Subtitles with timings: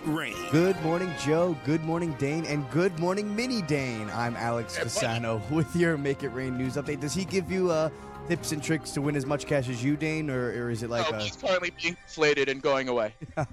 [0.00, 0.36] It Rain.
[0.50, 1.56] Good morning, Joe.
[1.64, 2.46] Good morning, Dane.
[2.46, 4.08] And good morning, Mini Dane.
[4.14, 7.00] I'm Alex Fasano with your Make It Rain news update.
[7.00, 7.90] Does he give you uh,
[8.26, 10.30] tips and tricks to win as much cash as you, Dane?
[10.30, 11.20] Or, or is it like no, a.
[11.20, 13.14] he's currently being inflated and going away.
[13.36, 13.46] All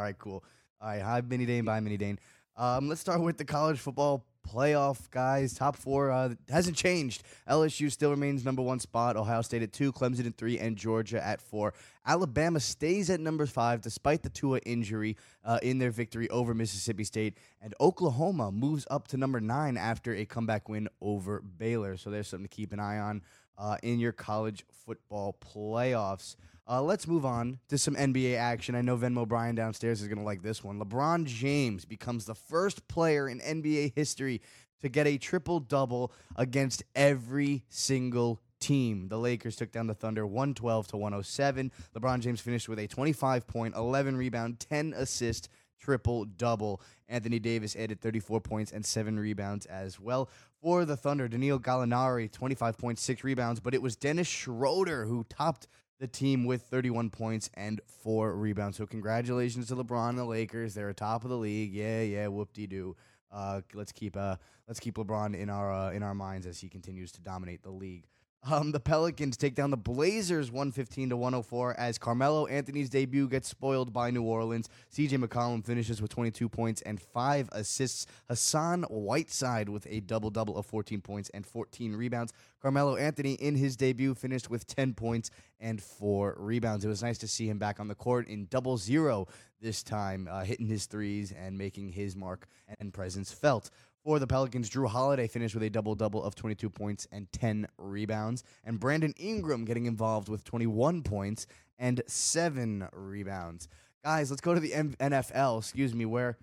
[0.00, 0.44] right, cool.
[0.80, 1.64] All right, hi, Mini Dane.
[1.64, 2.18] Bye, Mini Dane.
[2.56, 5.54] Um, let's start with the college football playoff, guys.
[5.54, 7.22] Top four uh, hasn't changed.
[7.48, 9.16] LSU still remains number one spot.
[9.16, 11.74] Ohio State at two, Clemson at three, and Georgia at four.
[12.10, 17.04] Alabama stays at number five despite the Tua injury uh, in their victory over Mississippi
[17.04, 17.36] State.
[17.62, 21.96] And Oklahoma moves up to number nine after a comeback win over Baylor.
[21.96, 23.22] So there's something to keep an eye on
[23.56, 26.34] uh, in your college football playoffs.
[26.68, 28.74] Uh, let's move on to some NBA action.
[28.74, 30.80] I know Venmo Brian downstairs is going to like this one.
[30.80, 34.40] LeBron James becomes the first player in NBA history
[34.82, 39.08] to get a triple double against every single team.
[39.08, 41.72] The Lakers took down the Thunder 112 to 107.
[41.96, 45.48] LeBron James finished with a 25 point, 11 rebound, 10 assist
[45.80, 46.80] triple double.
[47.08, 50.28] Anthony Davis added 34 points and 7 rebounds as well.
[50.60, 55.66] For the Thunder, Danilo Gallinari 25.6 rebounds, but it was Dennis Schroeder who topped
[55.98, 58.76] the team with 31 points and four rebounds.
[58.76, 60.74] So congratulations to LeBron and the Lakers.
[60.74, 61.72] They're atop of the league.
[61.72, 62.96] Yeah, yeah, whoop de doo.
[63.32, 66.68] Uh, let's keep uh, let's keep LeBron in our uh, in our minds as he
[66.68, 68.06] continues to dominate the league.
[68.42, 73.48] Um, the Pelicans take down the Blazers 115 to 104 as Carmelo Anthony's debut gets
[73.48, 74.70] spoiled by New Orleans.
[74.94, 78.06] CJ McCollum finishes with 22 points and 5 assists.
[78.28, 82.32] Hassan Whiteside with a double double of 14 points and 14 rebounds.
[82.62, 86.82] Carmelo Anthony in his debut finished with 10 points and 4 rebounds.
[86.82, 89.28] It was nice to see him back on the court in double zero
[89.60, 92.46] this time, uh, hitting his threes and making his mark
[92.78, 93.70] and presence felt.
[94.04, 97.68] For the Pelicans, Jrue Holiday finished with a double double of 22 points and 10
[97.76, 98.44] rebounds.
[98.64, 101.46] And Brandon Ingram getting involved with 21 points
[101.78, 103.68] and 7 rebounds.
[104.02, 106.38] Guys, let's go to the M- NFL, excuse me, where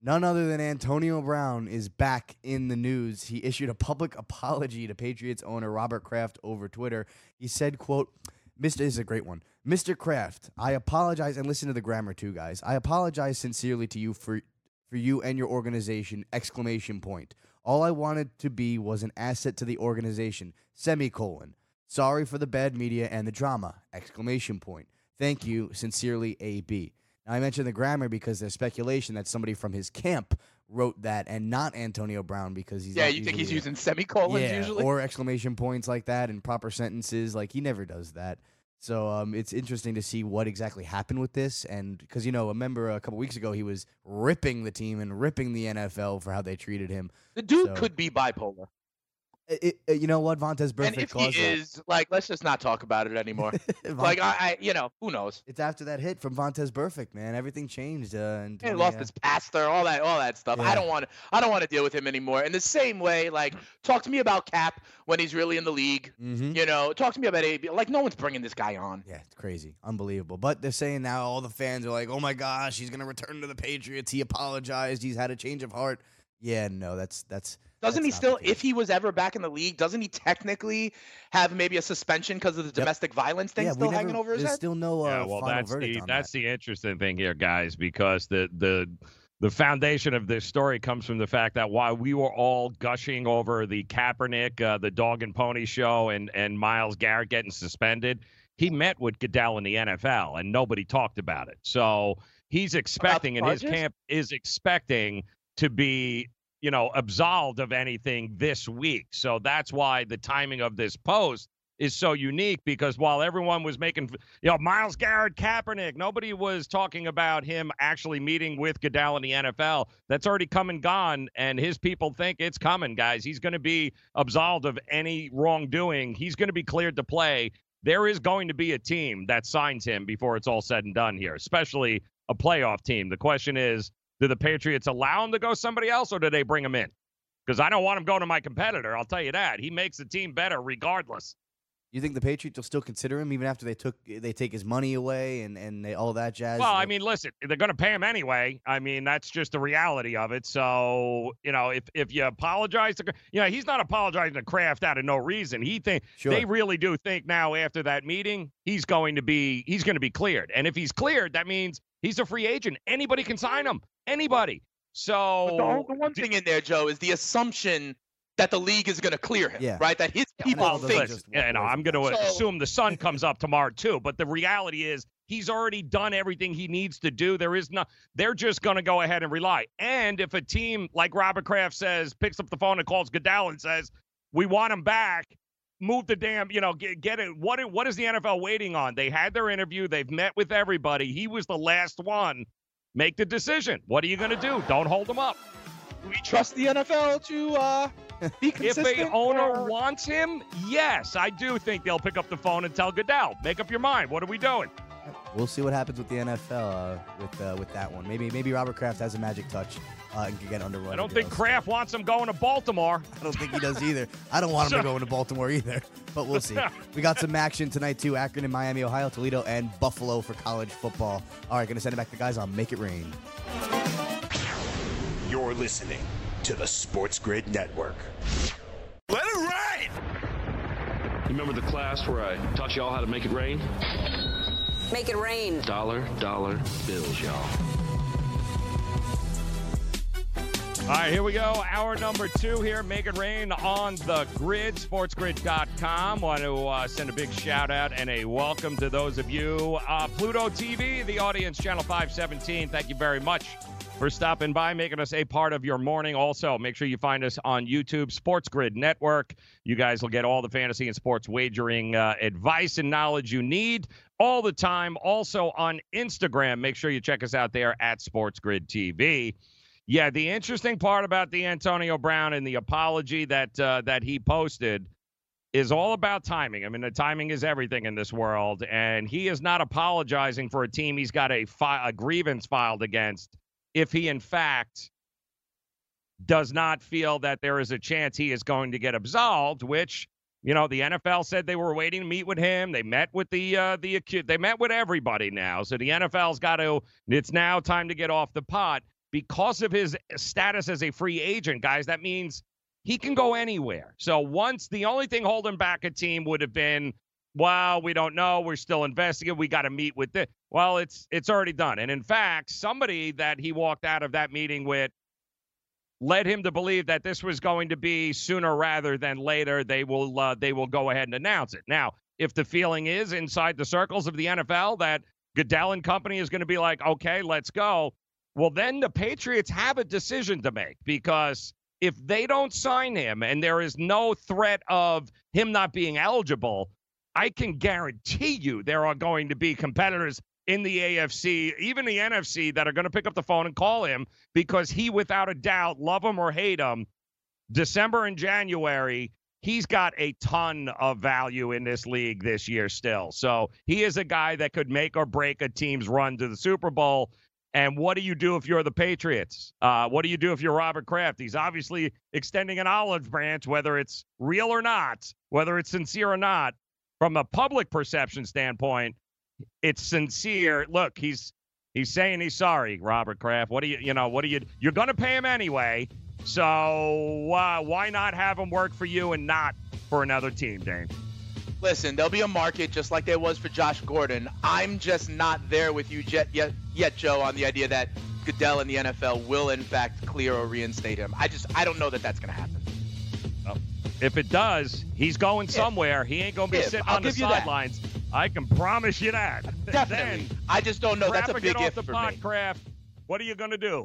[0.00, 3.24] none other than Antonio Brown is back in the news.
[3.24, 7.06] He issued a public apology to Patriots owner Robert Kraft over Twitter.
[7.38, 8.10] He said, quote,
[8.60, 8.80] Mr.
[8.82, 9.42] Is a great one.
[9.66, 9.96] Mr.
[9.96, 12.62] Kraft, I apologize, and listen to the grammar too, guys.
[12.64, 14.40] I apologize sincerely to you for
[14.92, 19.56] for you and your organization exclamation point all i wanted to be was an asset
[19.56, 21.54] to the organization semicolon
[21.86, 24.86] sorry for the bad media and the drama exclamation point
[25.18, 26.92] thank you sincerely ab
[27.26, 30.38] now i mentioned the grammar because there's speculation that somebody from his camp
[30.68, 34.42] wrote that and not antonio brown because he's yeah, you think he's a- using semicolons
[34.42, 34.84] yeah, usually?
[34.84, 37.34] or exclamation points like that in proper sentences.
[37.34, 38.38] Like he never does that.
[38.82, 42.48] So um, it's interesting to see what exactly happened with this, and because you know,
[42.48, 46.32] remember a couple weeks ago he was ripping the team and ripping the NFL for
[46.32, 47.08] how they treated him.
[47.34, 48.66] the dude so- could be bipolar.
[49.48, 51.58] It, it- you know what, Vontaze And Burfict if he caused that.
[51.58, 53.52] is, like, let's just not talk about it anymore.
[53.84, 55.42] like, I, I, you know, who knows?
[55.46, 57.34] it's after that hit from Vontaze Burfict, man.
[57.34, 58.14] Everything changed.
[58.14, 60.58] Uh, and He lost his pastor, all that, all that stuff.
[60.58, 60.70] Yeah.
[60.70, 62.42] I don't want, I don't want to deal with him anymore.
[62.44, 65.72] In the same way, like, talk to me about Cap when he's really in the
[65.72, 66.12] league.
[66.18, 67.68] hmm You know, talk to me about AB.
[67.70, 69.02] Like, no one's bringing this guy on.
[69.06, 70.36] Yeah, it's crazy, unbelievable.
[70.38, 73.40] But they're saying now all the fans are like, "Oh my gosh, he's gonna return
[73.40, 74.10] to the Patriots.
[74.12, 75.02] He apologized.
[75.02, 76.00] He's had a change of heart."
[76.40, 77.58] Yeah, no, that's that's.
[77.82, 80.94] Doesn't that's he still, if he was ever back in the league, doesn't he technically
[81.32, 84.32] have maybe a suspension because of the domestic violence thing yeah, still never- hanging over
[84.32, 84.56] his There's head?
[84.56, 86.38] still no uh, yeah, well, final that's verdict the on that's that.
[86.38, 88.88] the interesting thing here, guys, because the the
[89.40, 93.26] the foundation of this story comes from the fact that while we were all gushing
[93.26, 98.20] over the Kaepernick, uh, the dog and pony show, and and Myles Garrett getting suspended,
[98.56, 101.58] he met with Goodell in the NFL, and nobody talked about it.
[101.62, 102.18] So
[102.50, 105.24] he's expecting, and his camp is expecting
[105.56, 106.28] to be
[106.62, 109.08] you know absolved of anything this week.
[109.10, 111.48] So that's why the timing of this post
[111.82, 114.08] is so unique because while everyone was making,
[114.40, 119.22] you know, Myles Garrett, Kaepernick, nobody was talking about him actually meeting with Goodell in
[119.22, 119.86] the NFL.
[120.08, 123.24] That's already come and gone, and his people think it's coming, guys.
[123.24, 126.14] He's going to be absolved of any wrongdoing.
[126.14, 127.50] He's going to be cleared to play.
[127.82, 130.94] There is going to be a team that signs him before it's all said and
[130.94, 133.08] done here, especially a playoff team.
[133.08, 133.90] The question is,
[134.22, 136.88] do the Patriots allow him to go somebody else, or do they bring him in?
[137.44, 138.96] Because I don't want him going to my competitor.
[138.96, 139.58] I'll tell you that.
[139.58, 141.34] He makes the team better regardless.
[141.90, 144.64] You think the Patriots will still consider him even after they took they take his
[144.64, 146.60] money away and and they, all that jazz?
[146.60, 148.60] Well, I mean, listen, they're going to pay him anyway.
[148.64, 150.46] I mean, that's just the reality of it.
[150.46, 154.84] So, you know, if if you apologize to, you know, he's not apologizing to Kraft
[154.84, 155.60] out of no reason.
[155.60, 156.32] He think Sure.
[156.32, 160.00] they really do think now after that meeting, he's going to be he's going to
[160.00, 160.52] be cleared.
[160.54, 162.78] And if he's cleared, that means he's a free agent.
[162.86, 163.82] Anybody can sign him.
[164.06, 164.62] Anybody.
[164.92, 167.96] So But the, whole- the one d- thing in there, Joe, is the assumption
[168.38, 169.78] that the league is going to clear him, Yeah.
[169.80, 169.96] right?
[169.98, 171.06] That his Yeah, people well, think.
[171.08, 172.16] just yeah, no, I'm going to.
[172.16, 174.00] So- assume the sun comes up tomorrow too.
[174.00, 177.38] But the reality is, he's already done everything he needs to do.
[177.38, 177.84] There is no,
[178.14, 179.66] they're just going to go ahead and rely.
[179.78, 183.48] And if a team like Robert Kraft says, picks up the phone and calls Goodell
[183.48, 183.90] and says,
[184.32, 185.26] "We want him back,"
[185.80, 187.34] move the damn, you know, get, get it.
[187.36, 188.94] What what is the NFL waiting on?
[188.94, 189.88] They had their interview.
[189.88, 191.12] They've met with everybody.
[191.12, 192.44] He was the last one.
[192.94, 193.80] Make the decision.
[193.86, 194.62] What are you going to do?
[194.68, 195.36] Don't hold him up.
[196.02, 197.88] Do we trust the NFL to uh,
[198.40, 198.64] be consistent.
[198.64, 199.08] If consistent?
[199.10, 202.74] a owner or- wants him, yes, I do think they'll pick up the phone and
[202.74, 204.10] tell Goodell, make up your mind.
[204.10, 204.68] What are we doing?
[205.34, 208.06] We'll see what happens with the NFL uh, with uh, with that one.
[208.06, 209.78] Maybe maybe Robert Kraft has a magic touch
[210.14, 210.86] uh, and can get under.
[210.90, 213.02] I don't think Kraft wants him going to Baltimore.
[213.20, 214.08] I don't think he does either.
[214.30, 215.82] I don't want him to go into Baltimore either.
[216.14, 216.58] But we'll see.
[216.94, 218.16] We got some action tonight too.
[218.16, 221.22] Akron and Miami, Ohio, Toledo, and Buffalo for college football.
[221.50, 223.10] All right, gonna send it back to the guys on Make It Rain.
[225.30, 226.00] You're listening
[226.42, 227.94] to the Sports Grid Network.
[229.08, 229.90] Let it rain!
[231.24, 233.58] You remember the class where I taught y'all how to make it rain?
[234.92, 235.62] Make it rain.
[235.62, 237.81] Dollar, dollar bills, y'all.
[240.92, 241.64] All right, here we go.
[241.70, 242.82] Hour number two here.
[242.82, 246.20] Make it rain on the grid, sportsgrid.com.
[246.20, 249.78] Want to uh, send a big shout out and a welcome to those of you.
[249.88, 252.68] Uh, Pluto TV, the audience, channel 517.
[252.68, 253.56] Thank you very much
[253.98, 256.14] for stopping by, making us a part of your morning.
[256.14, 259.32] Also, make sure you find us on YouTube, Sports Grid Network.
[259.64, 263.42] You guys will get all the fantasy and sports wagering uh, advice and knowledge you
[263.42, 263.88] need
[264.20, 264.98] all the time.
[265.02, 269.32] Also on Instagram, make sure you check us out there at Sports Grid TV.
[269.92, 274.18] Yeah, the interesting part about the Antonio Brown and the apology that uh, that he
[274.18, 274.86] posted
[275.52, 276.64] is all about timing.
[276.64, 280.62] I mean, the timing is everything in this world, and he is not apologizing for
[280.62, 283.36] a team he's got a, fi- a grievance filed against
[283.74, 284.90] if he, in fact,
[286.24, 289.62] does not feel that there is a chance he is going to get absolved.
[289.62, 290.08] Which
[290.42, 292.72] you know, the NFL said they were waiting to meet with him.
[292.72, 294.26] They met with the uh, the acute.
[294.26, 295.64] They met with everybody now.
[295.64, 296.80] So the NFL's got to.
[297.08, 301.20] It's now time to get off the pot because of his status as a free
[301.20, 301.86] agent, guys.
[301.86, 302.42] That means
[302.82, 303.94] he can go anywhere.
[303.98, 306.92] So once the only thing holding back a team would have been,
[307.34, 308.40] well, we don't know.
[308.40, 309.38] We're still investigating.
[309.38, 310.26] We got to meet with this.
[310.50, 311.78] Well, it's it's already done.
[311.78, 314.90] And in fact, somebody that he walked out of that meeting with
[316.00, 319.62] led him to believe that this was going to be sooner rather than later.
[319.62, 321.62] They will uh, they will go ahead and announce it.
[321.68, 325.02] Now, if the feeling is inside the circles of the NFL that
[325.34, 327.94] Goodell and company is going to be like, okay, let's go.
[328.34, 333.22] Well, then the Patriots have a decision to make because if they don't sign him
[333.22, 336.70] and there is no threat of him not being eligible,
[337.14, 341.98] I can guarantee you there are going to be competitors in the AFC, even the
[341.98, 345.28] NFC, that are going to pick up the phone and call him because he, without
[345.28, 346.86] a doubt, love him or hate him,
[347.50, 349.12] December and January,
[349.42, 353.12] he's got a ton of value in this league this year still.
[353.12, 356.36] So he is a guy that could make or break a team's run to the
[356.36, 357.10] Super Bowl.
[357.54, 359.52] And what do you do if you're the Patriots?
[359.60, 361.20] Uh, what do you do if you're Robert Kraft?
[361.20, 366.16] He's obviously extending an olive branch, whether it's real or not, whether it's sincere or
[366.16, 366.54] not.
[366.98, 368.96] From a public perception standpoint,
[369.60, 370.66] it's sincere.
[370.68, 371.32] Look, he's
[371.74, 373.50] he's saying he's sorry, Robert Kraft.
[373.50, 374.08] What do you you know?
[374.08, 374.40] What do you?
[374.60, 375.88] You're going to pay him anyway,
[376.24, 379.56] so uh, why not have him work for you and not
[379.90, 380.88] for another team, Dane?
[381.62, 384.28] Listen, there'll be a market just like there was for Josh Gordon.
[384.42, 387.88] I'm just not there with you yet, yet, yet, Joe, on the idea that
[388.24, 391.14] Goodell and the NFL will in fact clear or reinstate him.
[391.18, 392.56] I just I don't know that that's going to happen.
[394.00, 395.54] If it does, he's going If.
[395.54, 396.02] somewhere.
[396.02, 396.70] He ain't going to be If.
[396.70, 397.38] sitting I'll on the give you that.
[397.38, 397.80] sidelines.
[398.12, 399.44] I can promise you that.
[399.66, 400.24] Definitely.
[400.26, 401.12] Then, I just don't know.
[401.12, 402.18] That's a big if off the for pot, me.
[402.18, 402.60] Kraft.
[403.06, 403.84] What are you going to do?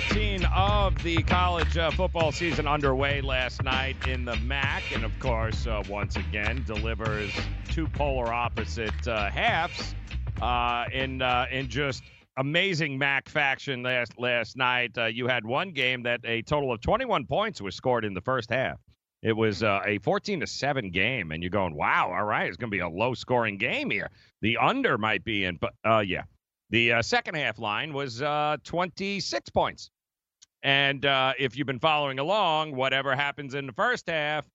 [0.00, 4.82] 13 of the college uh, football season underway last night in the MAC.
[4.94, 7.32] And of course, uh, once again, delivers
[7.70, 9.94] two polar opposite uh, halves
[10.42, 12.02] uh, in, uh, in just
[12.36, 14.98] amazing MACtion last, last night.
[14.98, 18.20] Uh, you had one game that a total of 21 points was scored in the
[18.20, 18.78] first half.
[19.22, 22.70] It was a 14 to 7 game, and you're going, wow, all right, it's going
[22.70, 24.10] to be a low scoring game here.
[24.42, 25.72] The under might be in, but
[26.06, 26.24] yeah.
[26.70, 29.90] The uh, second half line was uh, 26 points.
[30.62, 34.46] And uh, if you've been following along, whatever happens in the first half,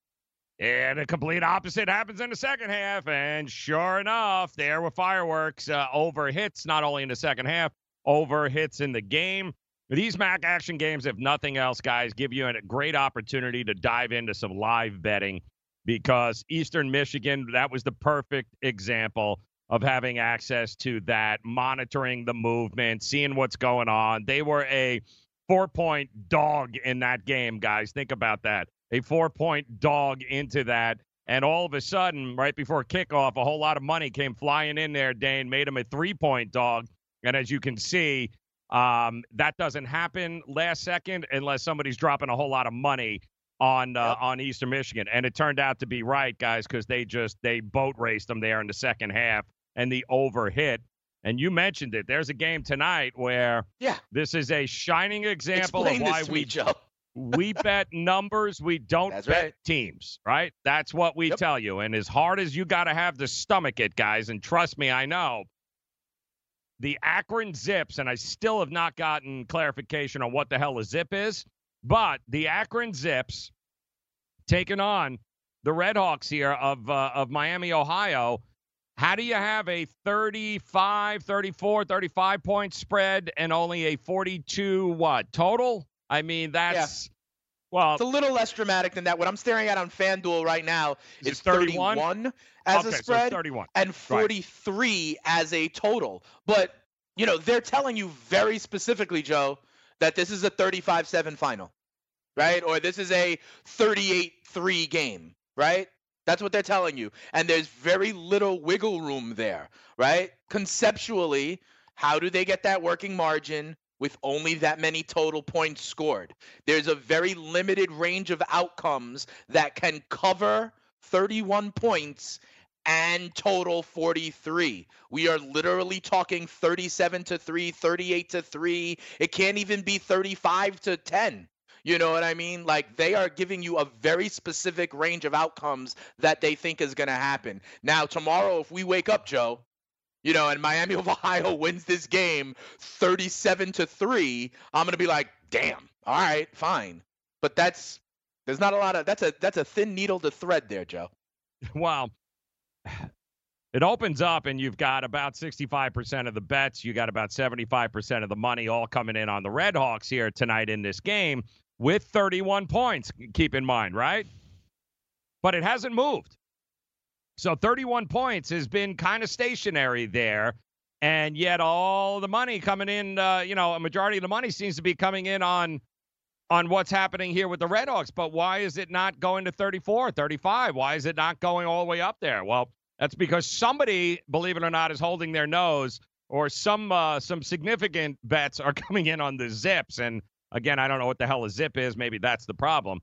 [0.60, 3.08] and a complete opposite happens in the second half.
[3.08, 7.72] And sure enough, there were fireworks uh, over hits, not only in the second half,
[8.06, 9.53] over hits in the game.
[9.89, 14.12] These MAC action games, if nothing else, guys, give you a great opportunity to dive
[14.12, 15.41] into some live betting
[15.86, 19.39] because Eastern Michigan, that was the perfect example
[19.72, 24.25] of having access to that, monitoring the movement, seeing what's going on.
[24.25, 25.01] They were a
[25.48, 27.94] four point dog in that game, guys.
[27.94, 28.68] Think about that.
[28.92, 31.00] A four point dog into that.
[31.28, 34.78] And all of a sudden, right before kickoff, a whole lot of money came flying
[34.78, 36.88] in there, Dane, made him a three point dog.
[37.24, 38.30] And as you can see,
[38.72, 43.22] um, that doesn't happen last second unless somebody's dropping a whole lot of money
[43.62, 44.18] on uh, yep.
[44.20, 45.08] on Eastern Michigan.
[45.13, 48.42] And it turned out to be right, guys, because they just they boat raced them
[48.42, 50.82] there in the second half and the over hit.
[51.24, 52.08] And you mentioned it.
[52.08, 53.98] There's a game tonight where yeah.
[54.12, 56.74] this is a shining example Explain of why we we Joe.
[57.13, 59.54] we bet numbers, we don't That's bet right.
[59.63, 60.51] teams, right?
[60.66, 61.38] That's what we Yep.
[61.38, 61.80] tell you.
[61.80, 64.90] And as hard as you got to have to stomach it, guys, and trust me,
[64.90, 65.44] I know.
[66.80, 70.84] The Akron Zips, and I still have not gotten clarification on what the hell a
[70.84, 71.46] zip is,
[71.84, 73.51] but the Akron Zips
[74.48, 75.20] taking on
[75.63, 78.42] the Redhawks here of uh, of Miami, Ohio.
[78.98, 85.31] How do you have a 35, 34, 35 point spread and only a 42 what
[85.31, 85.88] total?
[86.10, 87.10] I mean, that's
[87.71, 89.17] well, It's a little less dramatic than that.
[89.17, 91.98] What I'm staring at on FanDuel right now Is is 31?
[91.98, 92.33] 31
[92.65, 93.67] as okay, a so spread 31.
[93.75, 96.24] and 43 as a total.
[96.45, 96.75] But,
[97.15, 99.57] you know, they're telling you very specifically, Joe,
[100.00, 101.71] that this is a 35-7 final,
[102.36, 102.62] right?
[102.62, 105.88] Or this is a 38-3 game, right?
[106.25, 107.12] That's what they're telling you.
[107.34, 110.32] And there's very little wiggle room there, right?
[110.50, 111.60] Conceptually,
[111.96, 116.34] how do they get that working margin with only that many total points scored?
[116.66, 120.72] There's a very limited range of outcomes that can cover
[121.04, 122.40] 31 points
[122.86, 124.88] and total 43.
[125.10, 128.98] We are literally talking 37 to 3, 38 to 3.
[129.20, 131.48] It can't even be 35 to 10.
[131.83, 132.65] You know what I mean?
[132.65, 136.93] Like they are giving you a very specific range of outcomes that they think is
[136.93, 137.61] going to happen.
[137.83, 139.59] Now, tomorrow, if we wake up, Joe,
[140.23, 144.97] you know, and Miami of Ohio wins this game 37 to 3, I'm going to
[144.97, 147.01] be like, damn, all right, fine.
[147.41, 148.00] But that's,
[148.45, 151.09] there's not a lot of, that's a, that's a thin needle to thread there, Joe.
[151.75, 152.09] Well,
[153.73, 156.83] it opens up, and you've got about 65% of the bets.
[156.83, 160.31] You got about 75% of the money all coming in on the Red Hawks here
[160.31, 161.43] tonight in this game
[161.81, 163.11] with 31 points.
[163.33, 164.27] Keep in mind, right?
[165.41, 166.38] But it hasn't moved.
[167.38, 170.53] So 31 points has been kind of stationary there.
[171.01, 174.51] And yet all the money coming in, uh, you know, a majority of the money
[174.51, 175.81] seems to be coming in on
[176.51, 178.11] on what's happening here with the Red Hawks.
[178.11, 180.75] But why is it not going to 34, 35?
[180.75, 182.43] Why is it not going all the way up there?
[182.43, 182.69] Well,
[183.00, 187.41] that's because somebody, believe it or not, is holding their nose, or some uh, some
[187.41, 189.97] significant bets are coming in on the zips.
[189.97, 190.21] And
[190.51, 191.96] again, I don't know what the hell a zip is.
[191.98, 193.00] Maybe that's the problem.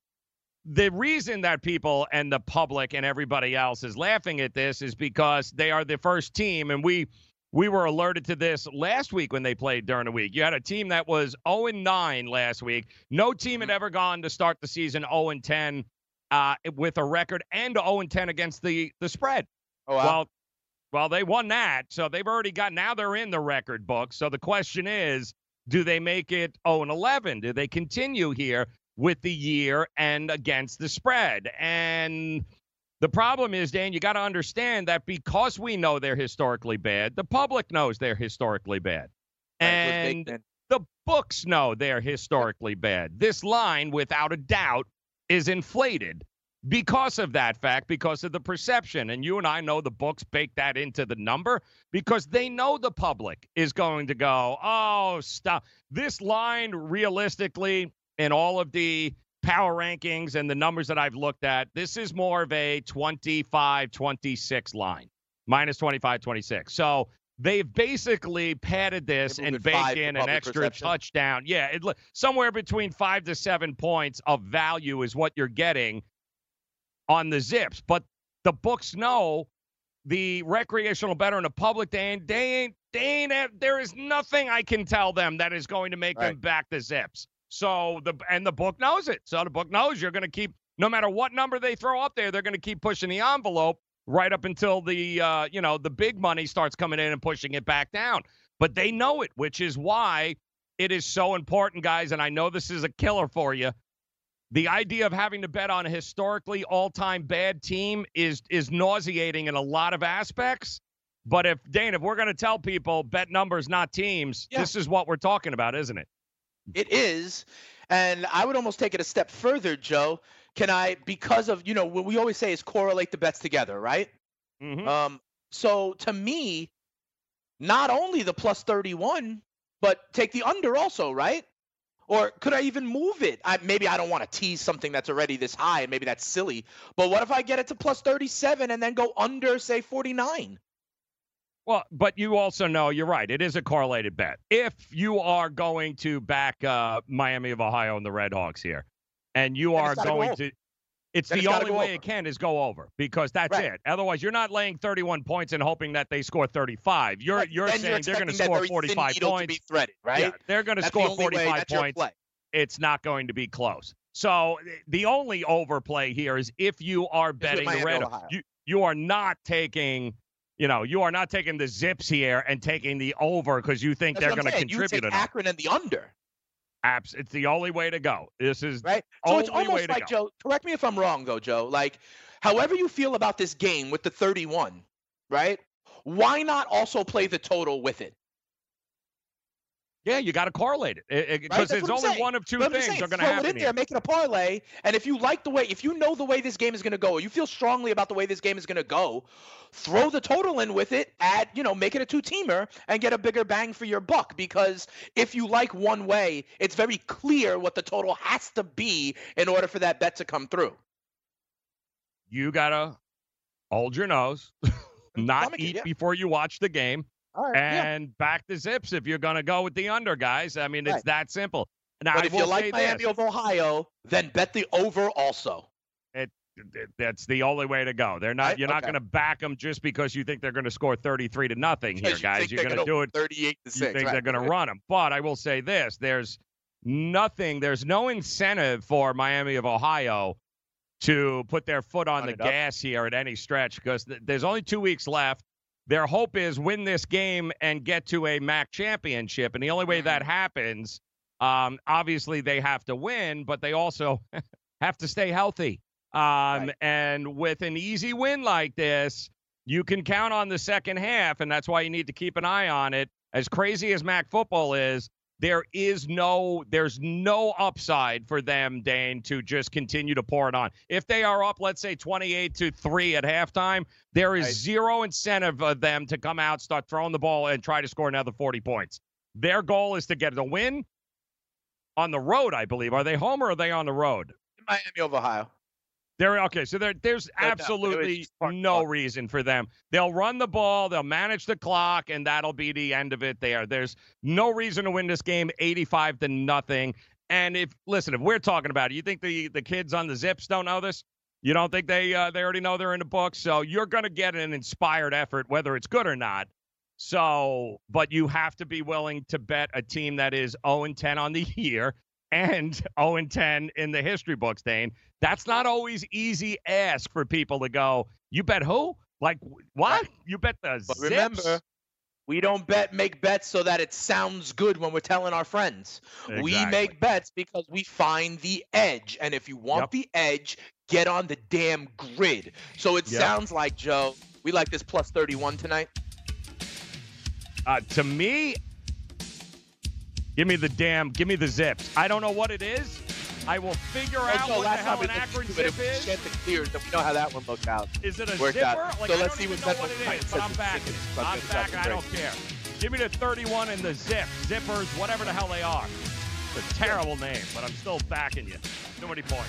[0.65, 4.95] The reason that people and the public and everybody else is laughing at this is
[4.95, 7.07] because they are the first team, and we
[7.53, 10.35] we were alerted to this last week when they played during the week.
[10.35, 12.89] You had a team that was 0 9 last week.
[13.11, 15.85] No team had ever gone to start the season 0 10
[16.31, 19.47] uh, with a record and 0 10 against the the spread.
[19.87, 20.05] Oh, wow.
[20.05, 20.29] Well,
[20.91, 22.73] well, they won that, so they've already got.
[22.73, 24.13] Now they're in the record book.
[24.13, 25.35] So the question is,
[25.69, 27.41] do they make it 0 and 11?
[27.41, 31.51] Do they continue here with the year and against the spread?
[31.59, 32.45] And
[33.01, 37.15] the problem is, Dan, you got to understand that because we know they're historically bad,
[37.15, 39.09] the public knows they're historically bad,
[39.61, 43.19] Right, with Big and the books know they're historically bad.
[43.19, 44.87] This line, without a doubt,
[45.29, 46.25] is inflated
[46.67, 49.11] because of that fact, because of the perception.
[49.11, 51.63] And you and I know the books bake that into the number
[51.93, 55.65] because they know the public is going to go, oh, stop.
[55.91, 61.45] This line, realistically, in all of the power rankings and the numbers that I've looked
[61.45, 65.09] at, this is more of a 25 26 line,
[65.47, 66.75] minus 25 26.
[66.75, 70.87] So they've basically padded this and moved it five baked in an extra perception.
[70.89, 71.43] touchdown.
[71.47, 76.03] Yeah, it, somewhere between five to seven points of value is what you're getting
[77.09, 77.83] on the zips.
[77.87, 78.05] But
[78.45, 79.49] the books know
[80.05, 84.49] the recreational bettor and the public, they ain't, they ain't, they ain't, there is nothing
[84.49, 87.27] I can tell them that is going to make them back the zips.
[87.49, 89.21] So the, and the book knows it.
[89.25, 92.15] So the book knows you're going to keep, no matter what number they throw up
[92.15, 95.77] there, they're going to keep pushing the envelope right up until the, uh, you know,
[95.77, 98.23] the big money starts coming in and pushing it back down.
[98.59, 100.37] But they know it, which is why
[100.79, 102.13] it is so important, guys.
[102.13, 103.73] And I know this is a killer for you
[104.51, 109.47] the idea of having to bet on a historically all-time bad team is is nauseating
[109.47, 110.81] in a lot of aspects.
[111.27, 114.61] But if Dane, if we're going to tell people bet numbers, not teams, Yeah.
[114.61, 116.09] this is what we're talking about, isn't it?
[116.75, 117.45] It is.
[117.91, 120.21] And I would almost take it a step further, Joe.
[120.55, 123.79] Can I, because of, you know, what we always say is correlate the bets together,
[123.79, 124.11] right?
[124.63, 124.87] Mhm.
[124.87, 125.21] Um,
[125.53, 126.71] so to me,
[127.61, 129.43] not only the plus 31,
[129.81, 131.45] but take the under also, right?
[132.09, 133.41] Or could I even move it?
[133.45, 136.27] I, maybe I don't want to tease something that's already this high, and maybe that's
[136.27, 136.65] silly.
[136.97, 140.59] But what if I get it to plus 37 and then go under, say, 49?
[141.67, 143.31] Well, but you also know you're right.
[143.31, 144.39] It is a correlated bet.
[144.49, 148.87] If you are going to back uh, Miami of Ohio and the Red Hawks here,
[149.35, 150.51] and you are it's gotta go going to,
[151.15, 151.93] it's Then the it's only way over.
[151.95, 153.73] it can is go over because that's Right.
[153.73, 153.81] it.
[153.87, 157.23] Otherwise, you're not laying 31 points and hoping that they score 35.
[157.23, 159.43] You're Right, you're then saying they're going to score 45 points.
[159.43, 160.21] To be threaded, right?
[160.21, 162.03] Yeah, they're going to score only way, 45 points.
[162.53, 163.95] It's not going to be close.
[164.13, 168.03] So the only overplay here is if you are betting the red.
[168.31, 170.15] You you are not taking.
[170.59, 173.95] You know, you are not taking the zips here and taking the over because you
[173.95, 174.69] think That's they're going to saying.
[174.69, 175.15] You contribute take.
[175.15, 176.13] Akron and the under,
[176.85, 177.15] Apps.
[177.15, 178.29] It's the only way to go.
[178.39, 179.05] This is right?
[179.27, 180.07] So it's almost like.
[180.07, 180.31] Joe.
[180.43, 181.67] Correct me if I'm wrong, though, Joe.
[181.67, 181.99] Like,
[182.41, 184.83] however you feel about this game with the 31,
[185.31, 185.59] right?
[186.05, 188.15] Why not also play the total with it?
[190.05, 190.19] Yeah.
[190.19, 192.21] You got to correlate it because That's it's what I'm only saying.
[192.21, 193.57] one of two But I'm just things saying, are going to throw happen it in
[193.57, 193.67] here.
[193.67, 196.25] there, make it a parlay, and if you like the way, if you know the
[196.25, 198.41] way this game is going to go, or you feel strongly about the way this
[198.41, 199.25] game is going to go,
[199.73, 201.15] throw the total in with it.
[201.21, 204.37] Add, you know, make it a two-teamer and get a bigger bang for your buck.
[204.37, 209.17] Because if you like one way, it's very clear what the total has to be
[209.37, 210.77] in order for that bet to come through.
[212.29, 212.97] You got to
[213.71, 214.53] hold your nose,
[215.17, 215.83] not stomach it, eat yeah.
[215.83, 217.07] before you watch the game.
[217.39, 217.55] All right.
[217.55, 217.85] yeah.
[217.95, 220.57] and back the zips if you're going to go with the under, guys.
[220.57, 221.05] I mean, it's Right.
[221.05, 221.69] that simple.
[222.03, 225.69] Now, But I if you like Miami this, of Ohio, then bet the over also.
[226.15, 228.19] th- that's the only way to go.
[228.21, 228.45] They're not.
[228.49, 228.59] Right?
[228.59, 228.87] You're not Okay.
[228.93, 231.97] going to back them just because you think they're going to score 33 to nothing
[231.97, 232.39] here, Because you guys.
[232.41, 233.11] think You're going to do it.
[233.15, 233.81] 38 to six.
[233.81, 234.43] You think right, they're going right.
[234.43, 234.81] to run them.
[234.89, 236.39] But I will say this: there's
[236.83, 237.61] nothing.
[237.61, 240.37] There's no incentive for Miami of Ohio
[241.03, 244.43] to put their foot on Run the gas here at any stretch because th- there's
[244.43, 245.45] only two weeks left.
[245.89, 249.87] Their hope is win this game and get to a MAC championship, and the only
[249.87, 250.05] way Mm-hmm.
[250.07, 251.01] that happens,
[251.41, 254.21] um, obviously they have to win, but they also
[254.81, 255.81] have to stay healthy.
[256.13, 256.75] Um, Right.
[256.81, 259.29] And with an easy win like this,
[259.67, 262.45] you can count on the second half, and that's why you need to keep an
[262.45, 263.09] eye on it.
[263.35, 269.23] As crazy as MAC football is, there is no there's no upside for them, Dane,
[269.23, 270.71] to just continue to pour it on.
[270.89, 274.55] If they are up, let's say 28 to 3 at halftime, there is Right.
[274.55, 278.09] zero incentive of them to come out, start throwing the ball, and try to score
[278.09, 279.01] another 40 points.
[279.35, 280.85] Their goal is to get the win
[281.97, 282.93] on the road, I believe.
[282.93, 284.33] Are they home or are they on the road?
[284.69, 285.51] Miami of Ohio.
[286.19, 286.65] There, okay.
[286.65, 287.47] So there, there's No doubt.
[287.47, 289.69] It was absolutely part- no reason for them.
[289.93, 293.41] They'll run the ball, they'll manage the clock, and that'll be the end of it.
[293.41, 296.95] There, there's no reason to win this game, 85 to nothing.
[297.31, 300.17] And if listen, if we're talking about it, you think the the kids on the
[300.17, 301.05] Zips don't know this?
[301.43, 303.35] You don't think they uh, they already know they're in the book?
[303.35, 306.49] So you're going to get an inspired effort, whether it's good or not.
[306.97, 310.97] So, but you have to be willing to bet a team that is 0 and
[310.97, 311.95] 10 on the year
[312.33, 314.93] and 0 and 10 in the history books, Dane.
[315.21, 318.97] That's not always easy ask for people to go, you bet who?
[319.21, 319.39] Like,
[319.75, 320.07] what?
[320.27, 321.11] You bet the But Zips?
[321.11, 321.61] remember,
[322.29, 326.03] we don't bet make bets so that it sounds good when we're telling our friends.
[326.43, 329.17] We make bets because we find the edge.
[329.21, 329.91] And if you want Yep.
[329.91, 332.53] the edge, get on the damn grid.
[332.77, 333.21] So it Yep.
[333.21, 334.15] sounds like, Joe,
[334.45, 335.89] we like this plus 31 tonight.
[337.67, 338.55] Uh, to me,
[340.39, 341.91] give me the damn, give me the zips.
[341.97, 343.01] I don't know what it is.
[343.49, 345.85] I will figure Oh, out Joe, what the hell an Akron looked into it, zip
[345.85, 346.05] it is.
[346.07, 347.89] Chanticleer, so we know how that one looked out.
[348.05, 348.67] Is it a Worked zipper?
[348.67, 349.01] out.
[349.01, 350.81] Like, So I let's see what know that what it is, but I'm It's backing
[350.85, 350.95] chicken.
[350.95, 351.09] it.
[351.11, 351.79] It's I'm backing.
[351.81, 352.33] I don't care.
[352.79, 355.87] Give me the 31 and the zip, zippers, whatever the hell they are.
[356.57, 358.55] It's a terrible name, but I'm still backing you.
[359.01, 359.49] Too many points.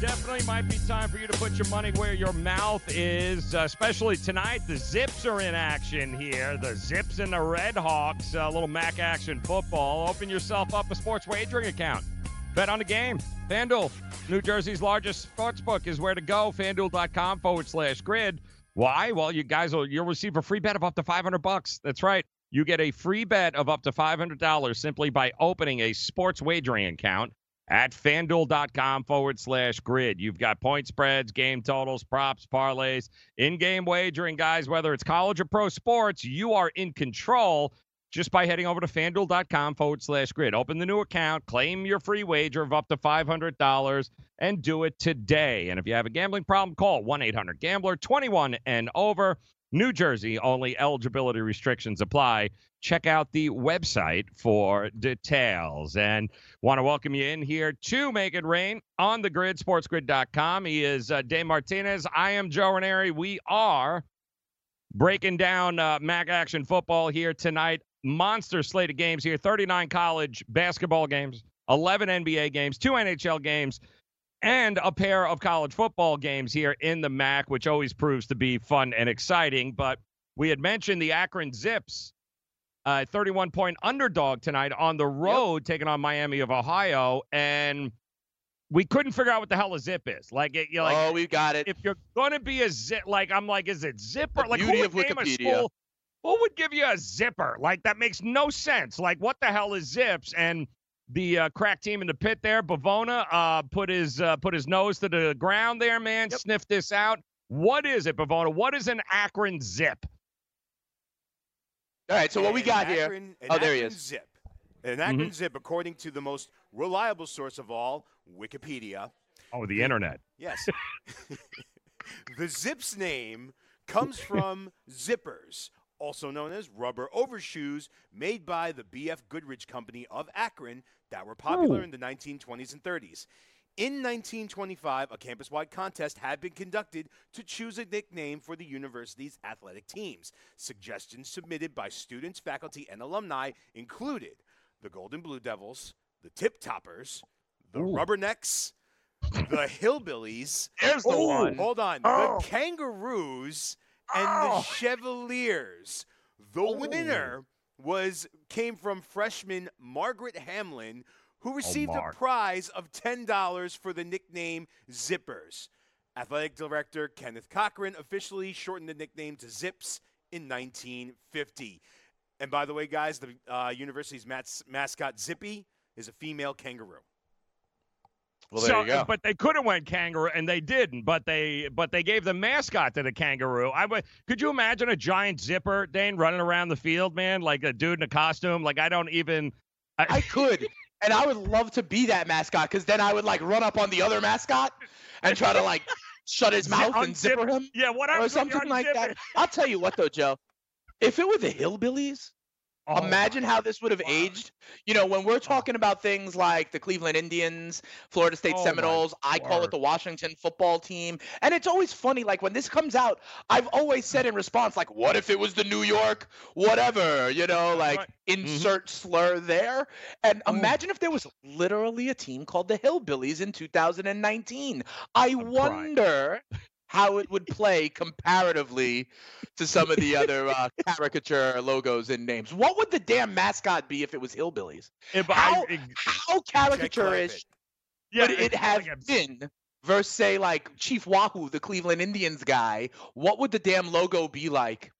[0.00, 3.60] Definitely might be time for you to put your money where your mouth is, uh,
[3.60, 4.60] especially tonight.
[4.66, 6.56] The Zips are in action here.
[6.56, 10.08] The Zips and the Red Hawks, a little MAC action football.
[10.08, 12.04] Open yourself up a sports wagering account.
[12.54, 13.18] Bet on the game.
[13.48, 13.90] FanDuel,
[14.28, 16.52] New Jersey's largest sports book, is where to go.
[16.56, 18.40] FanDuel.com forward slash grid.
[18.74, 19.10] Why?
[19.10, 21.80] Well, you guys will you'll receive a free bet of up to 500 bucks.
[21.82, 22.24] That's right.
[22.50, 26.86] You get a free bet of up to $500 simply by opening a sports wagering
[26.86, 27.32] account
[27.68, 30.20] at fanduel.com forward slash grid.
[30.20, 34.68] You've got point spreads, game totals, props, parlays, in game wagering, guys.
[34.68, 37.72] Whether it's college or pro sports, you are in control
[38.10, 40.54] just by heading over to fanduel.com forward slash grid.
[40.54, 44.98] Open the new account, claim your free wager of up to $500, and do it
[44.98, 45.68] today.
[45.68, 49.38] And if you have a gambling problem, call 1 800 Gambler 21 and over.
[49.72, 52.50] New Jersey, only eligibility restrictions apply.
[52.80, 55.96] Check out the website for details.
[55.96, 56.30] And
[56.62, 60.64] want to welcome you in here to Make It Rain on the grid, sportsgrid.com.
[60.64, 62.06] He is uh, Dane Martinez.
[62.16, 63.10] I am Joe Ranieri.
[63.10, 64.04] We are
[64.94, 67.82] breaking down uh, MAC action football here tonight.
[68.04, 73.80] Monster slate of games here 39 college basketball games, 11 NBA games, two NHL games,
[74.42, 78.34] and a pair of college football games here in the MAC, which always proves to
[78.34, 79.72] be fun and exciting.
[79.72, 79.98] But
[80.36, 82.12] we had mentioned the Akron Zips,
[82.86, 87.22] uh, 31 point underdog tonight on the road, taking on Miami of Ohio.
[87.32, 87.90] And
[88.70, 90.30] we couldn't figure out what the hell a zip is.
[90.30, 91.66] Like, it, you're like oh, we got it.
[91.66, 94.42] if you're going to be a zip, like, I'm like, is it zipper?
[94.42, 95.72] The like, who would name a school?
[96.22, 97.56] Who would give you a zipper?
[97.60, 98.98] Like, that makes no sense.
[98.98, 100.34] Like, what the hell is zips?
[100.34, 100.66] And
[101.10, 104.66] the uh, crack team in the pit there, Bavona, uh, put his uh, put his
[104.66, 106.30] nose to the ground there, man.
[106.30, 107.18] Sniff this out.
[107.48, 108.52] What is it, Bavona?
[108.52, 110.04] What is an Akron zip?
[112.10, 113.04] All right, so what we got here?
[113.04, 113.94] Akron- an Oh, there he is.
[113.94, 114.26] Zip.
[114.84, 118.06] An Akron zip, according to the most reliable source of all,
[118.38, 119.10] Wikipedia.
[119.52, 120.20] Oh, the internet.
[120.38, 120.68] Yes.
[122.38, 123.52] the zip's name
[123.86, 129.22] comes from zippers, also known as rubber overshoes made by the B.F.
[129.28, 131.84] Goodrich Company of Akron that were popular Ooh.
[131.84, 133.26] in the 1920s and 30s.
[133.76, 138.64] In 1925, a campus wide contest had been conducted to choose a nickname for the
[138.64, 140.32] university's athletic teams.
[140.56, 144.42] Suggestions submitted by students, faculty, and alumni included
[144.82, 147.22] the Golden Blue Devils, the Tip Toppers,
[147.72, 148.72] the Rubbernecks,
[149.22, 151.56] the Hillbillies, There's the one.
[151.56, 152.00] Hold on.
[152.02, 152.38] Oh.
[152.40, 153.76] The Kangaroos
[154.14, 154.56] and Oh.
[154.58, 156.06] the Chevaliers.
[156.52, 157.44] The winner
[157.76, 161.04] was came from freshman Margaret Hamlin,
[161.40, 165.68] who received a prize of ten dollars for the nickname Zippers.
[166.16, 170.00] Athletic director Kenneth Cochrane officially shortened the nickname to Zips
[170.32, 171.80] in 1950.
[172.40, 175.66] And by the way, guys, the uh, university's mas- mascot Zippy
[175.96, 177.00] is a female kangaroo.
[178.50, 179.04] Well, there so, you go.
[179.06, 181.02] But they could have went kangaroo, and they didn't.
[181.02, 183.70] But they but they gave the mascot to the kangaroo.
[183.70, 184.04] I would.
[184.26, 187.98] Could you imagine a giant zipper, Dane, running around the field, man, like a dude
[187.98, 188.62] in a costume?
[188.62, 189.52] Like I don't even.
[189.98, 190.64] I could,
[191.02, 193.78] and I would love to be that mascot because then I would like run up
[193.78, 194.72] on the other mascot
[195.22, 195.82] and try to like
[196.24, 199.16] shut his mouth and zipper him Yeah, what or happens when you something like that.
[199.36, 200.36] I'll tell you what though, Joe.
[201.00, 202.30] If it were the hillbillies,
[202.88, 204.50] Oh, imagine how this would have aged.
[204.86, 209.14] You know, when we're talking about things like the Cleveland Indians, Florida State Oh, Seminoles,
[209.22, 211.18] I call it the Washington football team.
[211.42, 213.20] And it's always funny, like when this comes out,
[213.50, 217.46] I've always said in response, like, what if it was the New York, whatever, you
[217.46, 218.08] know, like right.
[218.28, 218.46] Mm-hmm.
[218.46, 219.86] insert slur there.
[220.22, 224.82] And imagine if there was literally a team called the Hillbillies in 2019.
[225.14, 225.50] I crying.
[225.50, 226.40] wonder
[226.88, 229.08] how it would play comparatively
[229.58, 232.52] to some of the other uh, caricature logos and names.
[232.52, 234.90] What would the damn mascot be if it was Hillbillies?
[235.14, 237.44] But How, I- how caricaturish
[238.10, 239.50] yeah, would it have like been
[239.84, 242.88] versus, say, like Chief Wahoo, the Cleveland Indians guy?
[243.14, 244.90] What would the damn logo be like?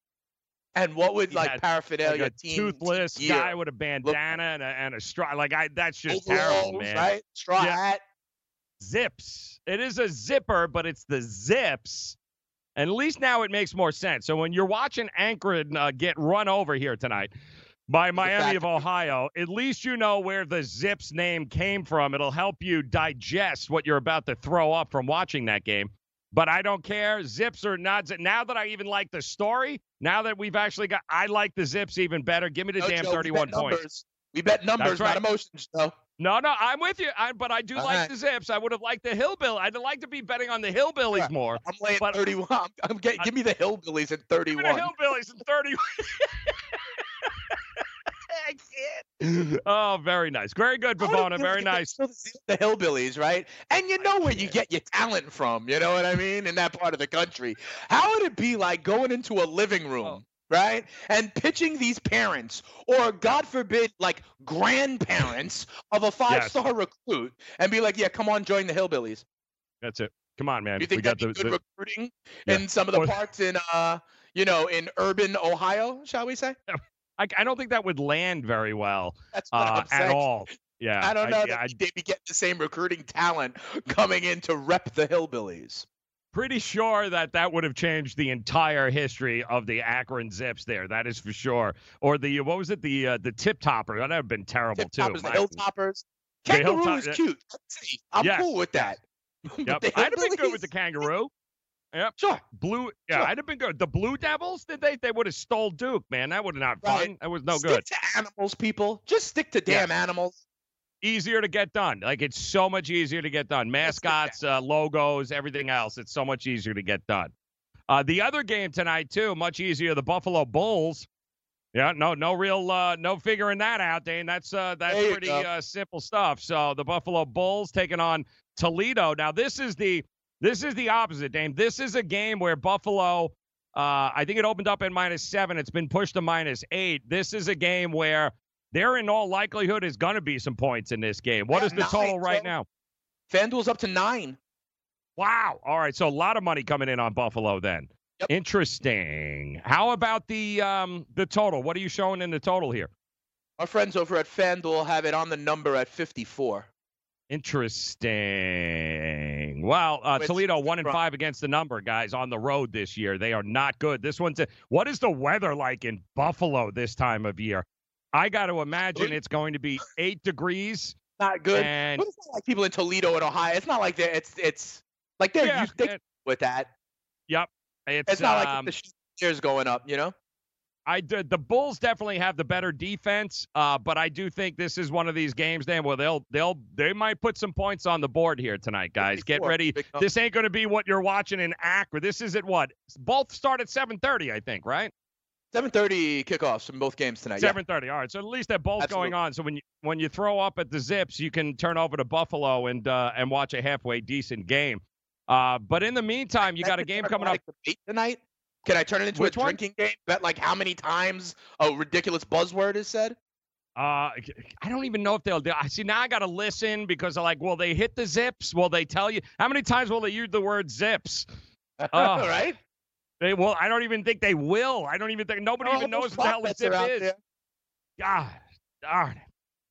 [0.74, 4.42] And what would like had, paraphernalia like a team toothless gear guy with a bandana
[4.42, 5.34] and a, and a straw.
[5.34, 6.94] Like I, that's just terrible, man.
[6.94, 7.22] right?
[7.32, 7.74] Straw Yeah.
[7.76, 8.00] hat.
[8.82, 9.60] Zips.
[9.66, 12.16] It is a zipper, but it's the zips.
[12.76, 14.26] And at least now it makes more sense.
[14.26, 17.32] So when you're watching Akron uh, get run over here tonight
[17.88, 22.14] by Miami of Ohio, at least you know where the Zips name came from.
[22.14, 25.90] It'll help you digest what you're about to throw up from watching that game.
[26.32, 27.24] But I don't care.
[27.24, 28.10] Zips or not.
[28.20, 31.64] Now that I even like the story, now that we've actually got, I like the
[31.66, 32.48] Zips even better.
[32.48, 33.76] Give me the No, damn Joe, 31 bet points.
[33.76, 34.04] numbers.
[34.34, 35.14] We bet numbers, right.
[35.14, 35.92] not emotions, though.
[36.20, 37.10] No, no, I'm with you.
[37.16, 38.10] I, but I do All like right.
[38.10, 38.50] the Zips.
[38.50, 39.58] I would have liked the Hillbill.
[39.58, 41.28] I'd like to be betting on the Hillbillies Yeah.
[41.30, 41.58] more.
[41.66, 42.46] I'm laying But- 31.
[42.50, 44.64] I'm, I'm get, give me the hillbillies at Give me 31.
[44.64, 45.76] the Hillbillies in 30.
[48.48, 48.52] I
[49.20, 49.60] can't.
[49.66, 50.52] Oh, very nice.
[50.54, 51.38] Very good, How Bavona.
[51.38, 51.94] Very nice.
[51.94, 53.46] The hillbillies, right?
[53.70, 55.68] And you know where you get your talent from.
[55.68, 56.46] You know what I mean?
[56.46, 57.54] In that part of the country.
[57.90, 59.90] How would it be like going into a living oh.
[59.90, 60.24] room?
[60.50, 60.86] Right?
[61.08, 67.70] And pitching these parents, or God forbid, like grandparents of a five star recruit, and
[67.70, 69.24] be like, yeah, come on, join the Hillbillies.
[69.82, 70.10] That's it.
[70.38, 70.80] Come on, man.
[70.80, 72.10] You think we got the, good the recruiting
[72.46, 72.54] Yeah.
[72.54, 73.98] in some of the parts in, uh,
[74.34, 76.54] you know, in urban Ohio, shall we say?
[77.18, 80.46] I, I don't think that would land very well That's uh, at all.
[80.78, 81.04] Yeah.
[81.04, 83.56] I don't know yeah, that they'd be getting the same recruiting talent
[83.88, 85.86] coming in to rep the Hillbillies.
[86.38, 90.86] Pretty sure that that would have changed the entire history of the Akron Zips there.
[90.86, 91.74] That is for sure.
[92.00, 92.80] Or the what was it?
[92.80, 93.96] The uh, the tip topper.
[93.96, 95.02] That would have been terrible Tip too.
[95.02, 96.04] toppers, the My- Hilltoppers.
[96.44, 97.38] Kangaroo Hilltop- is cute.
[98.12, 98.40] I'm yes.
[98.40, 98.98] cool with that.
[99.56, 99.84] Yep.
[99.96, 101.28] I'd have been good with the kangaroo.
[101.94, 102.14] Yep.
[102.16, 102.40] Sure.
[102.52, 102.90] Blue.
[103.08, 103.26] Yeah, Sure.
[103.26, 103.78] I'd have been good.
[103.78, 104.96] The Blue Devils, did they?
[104.96, 106.30] They would have stole Duke, man.
[106.30, 107.16] That would have not fun.
[107.20, 107.60] That was no good.
[107.60, 107.86] stick good.
[107.86, 109.02] to animals, people.
[109.06, 110.02] Just stick to damn Yes.
[110.02, 110.46] animals.
[111.02, 112.00] Easier to get done.
[112.02, 113.70] Like it's so much easier to get done.
[113.70, 115.96] Mascots, uh, logos, everything else.
[115.96, 117.30] It's so much easier to get done.
[117.88, 119.94] Uh, the other game tonight too, much easier.
[119.94, 121.06] The Buffalo Bulls.
[121.74, 124.26] Yeah, no, no real, uh, no figuring that out, Dane.
[124.26, 126.40] That's uh, that's pretty uh, simple stuff.
[126.40, 128.24] So the Buffalo Bulls taking on
[128.56, 129.14] Toledo.
[129.14, 130.04] Now this is the
[130.40, 131.54] this is the opposite, Dane.
[131.54, 133.32] This is a game where Buffalo.
[133.76, 135.58] Uh, I think it opened up at minus seven.
[135.58, 137.08] It's been pushed to minus eight.
[137.08, 138.32] This is a game where
[138.72, 141.46] there, in all likelihood, is going to be some points in this game.
[141.46, 142.66] What Yeah, is the nine, total right now?
[143.32, 144.36] FanDuel's up to nine.
[145.16, 145.60] Wow.
[145.64, 145.94] All right.
[145.94, 147.88] So a lot of money coming in on Buffalo then.
[148.20, 148.30] Yep.
[148.30, 149.60] Interesting.
[149.64, 151.62] How about the um the total?
[151.62, 152.88] What are you showing in the total here?
[153.58, 156.64] Our friends over at FanDuel have it on the number at 54.
[158.28, 159.62] Interesting.
[159.66, 163.18] Well, uh, Toledo one and five against the number, guys, on the road this year.
[163.18, 164.00] They are not good.
[164.02, 164.40] This one's.
[164.40, 167.64] A, what is the weather like in Buffalo this time of year?
[168.12, 170.96] I got to imagine it's going to be eight degrees.
[171.20, 171.64] Not good.
[171.64, 173.54] And But it's not like people in Toledo and Ohio.
[173.54, 174.82] It's not like they're, it's it's
[175.18, 176.68] like they're yeah, used they it- with that.
[177.28, 177.48] yep.
[177.86, 178.82] It's, It's not um, like the
[179.16, 180.12] shares going up, you know.
[180.88, 181.28] I did.
[181.28, 185.06] The Bulls definitely have the better defense, uh, but I do think this is one
[185.06, 188.40] of these games, Dan, where they'll they'll they might put some points on the board
[188.40, 189.22] here tonight, guys.
[189.22, 189.74] Get ready.
[190.00, 192.02] This ain't going to be what you're watching in Akron.
[192.02, 192.72] This is at what?
[193.00, 194.90] Both start at 7:30, I think, right?
[195.54, 197.42] 7:30 kickoffs from both games tonight.
[197.42, 197.52] Yeah.
[197.52, 197.90] 7:30.
[197.90, 198.10] All right.
[198.10, 199.10] So at least they're both Absolutely.
[199.10, 199.32] going on.
[199.32, 202.04] So when you when you throw up at the Zips, you can turn over to
[202.04, 204.80] Buffalo and uh, and watch a halfway decent game.
[205.28, 207.38] Uh, but in the meantime, you I got a game coming up.
[207.86, 208.18] tonight.
[208.66, 209.46] Can I turn it into Which a one?
[209.46, 209.94] drinking game?
[210.06, 213.16] Bet like how many times a ridiculous buzzword is said?
[213.76, 214.10] Uh,
[214.60, 215.52] I don't even know if they'll do.
[215.58, 216.00] I see now.
[216.00, 218.52] I got to listen because they're like, will they hit the zips?
[218.52, 221.26] Will they tell you how many times will they use the word zips?
[221.92, 222.56] All right.
[223.20, 223.54] They will.
[223.60, 224.86] I don't even think they will.
[224.86, 226.90] I don't even think nobody even knows what the hell a prophets zip are out
[226.90, 227.00] is.
[227.00, 227.14] there.
[227.98, 228.30] God
[228.80, 229.22] darn it!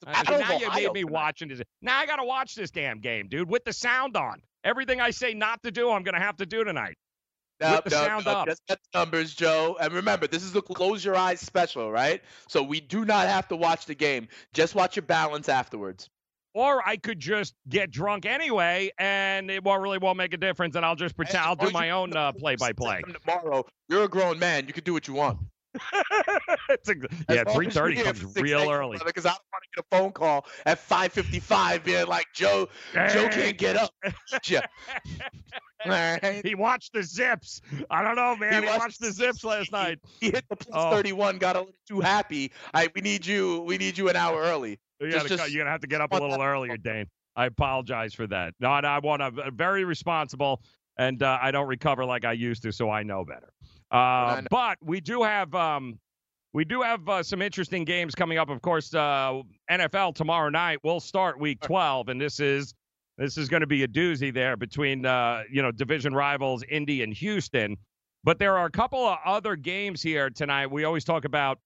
[0.06, 1.62] Uh, now you made me watching this.
[1.82, 4.42] Now I got to watch this damn game, dude, with the sound on.
[4.64, 6.96] Everything I say not to do, I'm gonna have to do tonight.
[7.62, 8.48] No, the no, sound no, up.
[8.48, 9.78] Just bet the numbers, Joe.
[9.80, 12.22] And remember, this is the close your eyes special, right?
[12.48, 14.28] So we do not have to watch the game.
[14.54, 16.10] Just watch your balance afterwards.
[16.58, 20.76] Or I could just get drunk anyway, and it won't really won't make a difference,
[20.76, 23.04] and I'll just pretend I'll do my own uh, play-by-play.
[23.24, 24.66] Tomorrow, you're a grown man.
[24.66, 25.38] You can do what you want.
[26.70, 28.98] It's ex- yeah, three thirty long three as you're thirty here comes real early.
[29.06, 33.30] Because I don't want to get a phone call at 5:55 being like, Joe, Joe
[33.30, 33.92] can't get up.
[34.48, 34.66] Yeah.
[36.44, 37.62] He watched the zips.
[37.92, 38.64] I don't know, man.
[38.64, 40.00] He, watched watched the zips last night.
[40.20, 40.90] He hit the plus Oh.
[40.90, 42.52] 31, got a little too happy.
[42.74, 43.62] I we need you.
[43.62, 44.80] We need you an hour early.
[45.00, 47.08] You Just- gotta, just you're gonna have to get up a little earlier, Dane.
[47.36, 48.56] I apologize for that.
[48.60, 50.64] No, I want to very responsible,
[50.98, 53.54] and uh, I don't recover like I used to, so I know better.
[53.92, 56.00] Uh, but we do have um,
[56.54, 58.50] we do have uh, some interesting games coming up.
[58.50, 60.80] Of course, uh, NFL tomorrow night.
[60.84, 62.74] We'll start Week 12, and this is
[63.20, 67.04] this is going to be a doozy there between uh, you know division rivals Indy
[67.04, 67.78] and Houston.
[68.24, 70.72] But there are a couple of other games here tonight.
[70.72, 71.60] We always talk about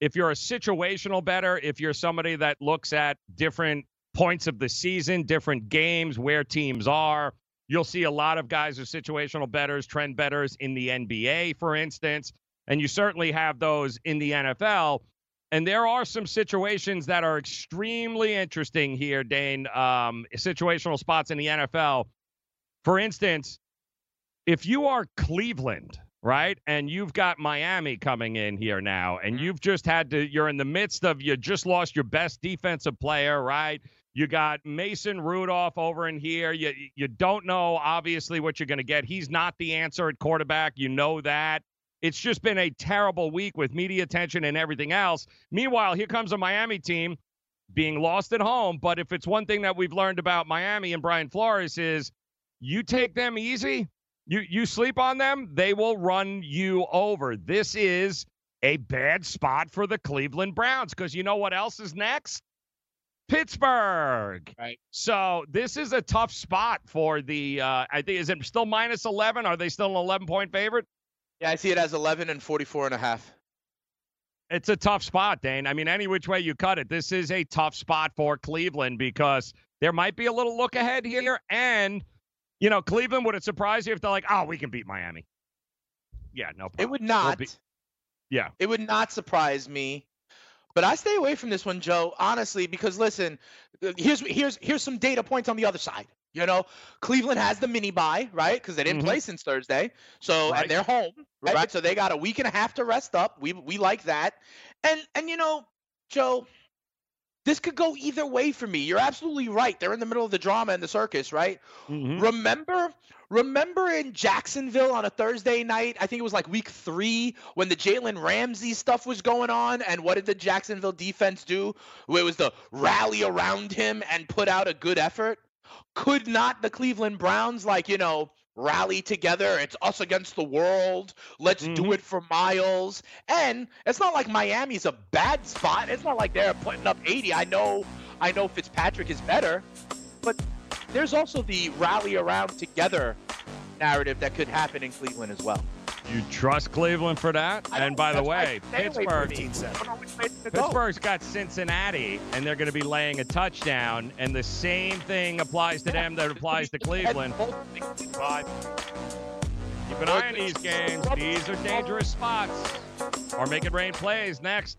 [0.00, 3.84] if you're a situational better, if you're somebody that looks at different
[4.14, 7.32] points of the season, different games, where teams are,
[7.70, 11.76] You'll see a lot of guys are situational betters, trend betters in the NBA, for
[11.76, 12.32] instance,
[12.66, 15.02] and you certainly have those in the NFL.
[15.52, 19.68] And there are some situations that are extremely interesting here, Dane.
[19.68, 22.06] Um, situational spots in the NFL.
[22.82, 23.60] For instance,
[24.46, 29.44] if you are Cleveland, right, and you've got Miami coming in here now, and Mm-hmm.
[29.44, 32.98] you've just had to, you're in the midst of, you just lost your best defensive
[33.00, 33.80] player, right?
[34.12, 36.52] You got Mason Rudolph over in here.
[36.52, 39.04] You you don't know obviously what you're going to get.
[39.04, 40.72] He's not the answer at quarterback.
[40.76, 41.62] You know that.
[42.02, 45.26] It's just been a terrible week with media attention and everything else.
[45.52, 47.16] Meanwhile, here comes a Miami team
[47.72, 48.78] being lost at home.
[48.82, 52.10] But if it's one thing that we've learned about Miami and Brian Flores is
[52.58, 53.86] you take them easy,
[54.30, 57.36] you you sleep on them, they will run you over.
[57.36, 58.24] This is
[58.62, 62.42] a bad spot for the Cleveland Browns because you know what else is next?
[63.28, 64.52] Pittsburgh.
[64.56, 64.78] Right.
[64.92, 67.60] So this is a tough spot for the.
[67.60, 69.46] Uh, I think is it still minus eleven?
[69.46, 70.86] Are they still an eleven point favorite?
[71.40, 73.32] Yeah, I see it as 11 and 44 and a half.
[74.50, 75.66] It's a tough spot, Dane.
[75.66, 78.98] I mean, any which way you cut it, this is a tough spot for Cleveland
[78.98, 81.40] because there might be a little look ahead here.
[81.48, 82.04] And,
[82.60, 85.26] you know, Cleveland, would it surprise you if they're like, oh, we can beat Miami?
[86.32, 86.74] Yeah, no problem.
[86.78, 87.38] It would We'll not.
[87.38, 87.48] be-
[88.30, 88.50] yeah.
[88.58, 90.06] It would not surprise me.
[90.74, 93.40] But I stay away from this one, Joe, honestly, because listen,
[93.84, 96.06] uh, here's here's here's some data points on the other side.
[96.32, 96.64] You know,
[97.00, 98.54] Cleveland has the mini buy, right?
[98.54, 99.06] Because they didn't Mhm.
[99.06, 99.90] play since Thursday.
[100.20, 100.62] So Right.
[100.62, 101.68] and they're home, right?
[101.72, 103.40] So they got a week and a half to rest up.
[103.40, 104.34] We we like that.
[104.84, 105.66] And and you know,
[106.08, 106.46] Joe,
[107.44, 108.80] this could go either way for me.
[108.80, 109.78] You're absolutely right.
[109.78, 111.58] They're in the middle of the drama and the circus, right?
[111.88, 112.20] Mhm.
[112.20, 112.92] Remember,
[113.30, 117.68] remember in Jacksonville on a Thursday night, I think it was like week three, when
[117.68, 121.74] the Jalen Ramsey stuff was going on, and what did the Jacksonville defense do?
[122.08, 125.38] It was to rally around him and put out a good effort.
[125.94, 129.58] Could not the Cleveland Browns, like, you know, rally together?
[129.58, 131.14] It's us against the world.
[131.38, 131.94] Let's do Mhm.
[131.94, 133.02] it for Myles.
[133.28, 135.88] And it's not like Miami's a bad spot.
[135.88, 137.32] It's not like they're putting up 80.
[137.34, 137.84] I know,
[138.20, 139.62] I know Fitzpatrick is better,
[140.22, 140.36] but
[140.92, 143.16] there's also the rally around together
[143.78, 145.62] narrative that could happen in Cleveland as well.
[146.12, 147.68] You trust Cleveland for that?
[147.72, 149.32] And by the that's why I way, stay away from Pittsburgh.
[149.32, 149.64] it.
[149.64, 150.62] I don't know which way to go.
[150.62, 155.40] Pittsburgh's got Cincinnati, and they're going to be laying a touchdown, and the same thing
[155.40, 157.34] applies to them that applies to Cleveland.
[159.90, 161.06] Keep an eye on these games.
[161.14, 162.78] These are dangerous spots.
[163.36, 164.78] Or make it rain plays next.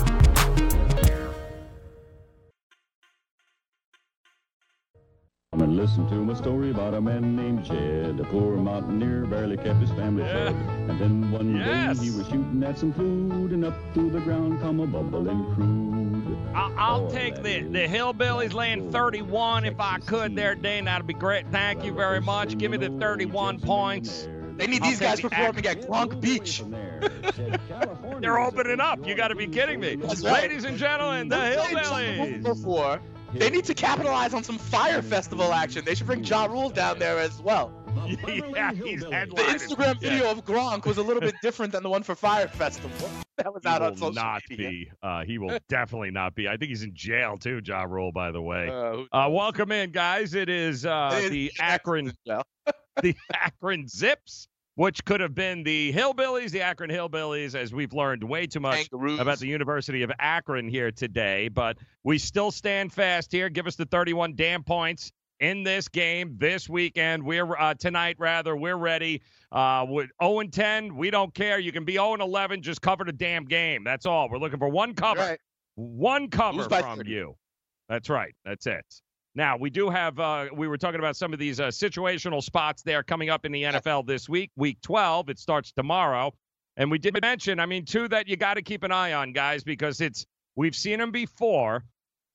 [5.81, 9.89] Listen to my story about a man named Jed, a poor mountaineer, barely kept his
[9.91, 10.53] family fed.
[10.89, 11.97] And then one Yes.
[11.97, 15.43] day he was shooting at some food, and up through the ground come a bubbling
[15.55, 16.37] crude.
[16.55, 20.61] I'll, I'll Oh, take the, the Hillbillies laying 31 if I could there, scene.
[20.61, 20.85] Dane.
[20.85, 21.47] That'd be great.
[21.51, 22.59] Thank you very much.
[22.59, 24.27] Give me the 31 points.
[24.57, 26.61] They need I'll these guys the performing at Gronk Beach.
[28.21, 29.07] They're opening up.
[29.07, 29.95] You got to be kidding me.
[29.95, 30.19] Right.
[30.21, 32.43] Ladies and gentlemen, the Who played Ja Rule Hillbillies.
[32.43, 33.01] Before.
[33.33, 35.85] They need to capitalize on some fire festival action.
[35.85, 37.71] They should bring Ja Rule down there as well.
[38.05, 39.35] yeah, he's The headlining.
[39.35, 40.09] Instagram Yeah.
[40.09, 43.09] video of Gronk was a little bit different than the one for Fire Festival.
[43.37, 44.69] That was He out on will social not media.
[44.69, 44.91] be.
[45.01, 46.47] Uh, he will definitely not be.
[46.47, 48.69] I think he's in jail too, Ja Rule, by the way.
[48.69, 50.35] Uh, Uh, welcome in, guys.
[50.35, 52.13] It is uh, It is the the Akron,
[53.01, 54.47] the Akron Zips,
[54.81, 58.89] which could have been the Hillbillies, the Akron Hillbillies, as we've learned way too much
[58.89, 59.19] Kangaroos.
[59.19, 61.49] about the University of Akron here today.
[61.49, 63.47] But we still stand fast here.
[63.47, 67.21] Give us the 31 damn points in this game this weekend.
[67.21, 68.55] We're uh, tonight, rather.
[68.55, 69.21] We're ready.
[69.51, 71.59] Uh, with 0 and 10, we don't care.
[71.59, 72.63] You can be 0 and 11.
[72.63, 73.83] Just cover the damn game.
[73.83, 74.29] That's all.
[74.31, 75.19] We're looking for one cover.
[75.21, 75.39] Right.
[75.75, 77.07] One cover from 30.
[77.07, 77.35] you.
[77.87, 78.33] That's right.
[78.45, 79.01] That's it.
[79.33, 82.81] Now, we do have, uh, we were talking about some of these uh, situational spots
[82.81, 85.29] there coming up in the NFL this week, week 12.
[85.29, 86.33] It starts tomorrow.
[86.75, 89.31] And we did mention, I mean, two that you got to keep an eye on,
[89.31, 90.25] guys, because it's,
[90.55, 91.85] we've seen them before.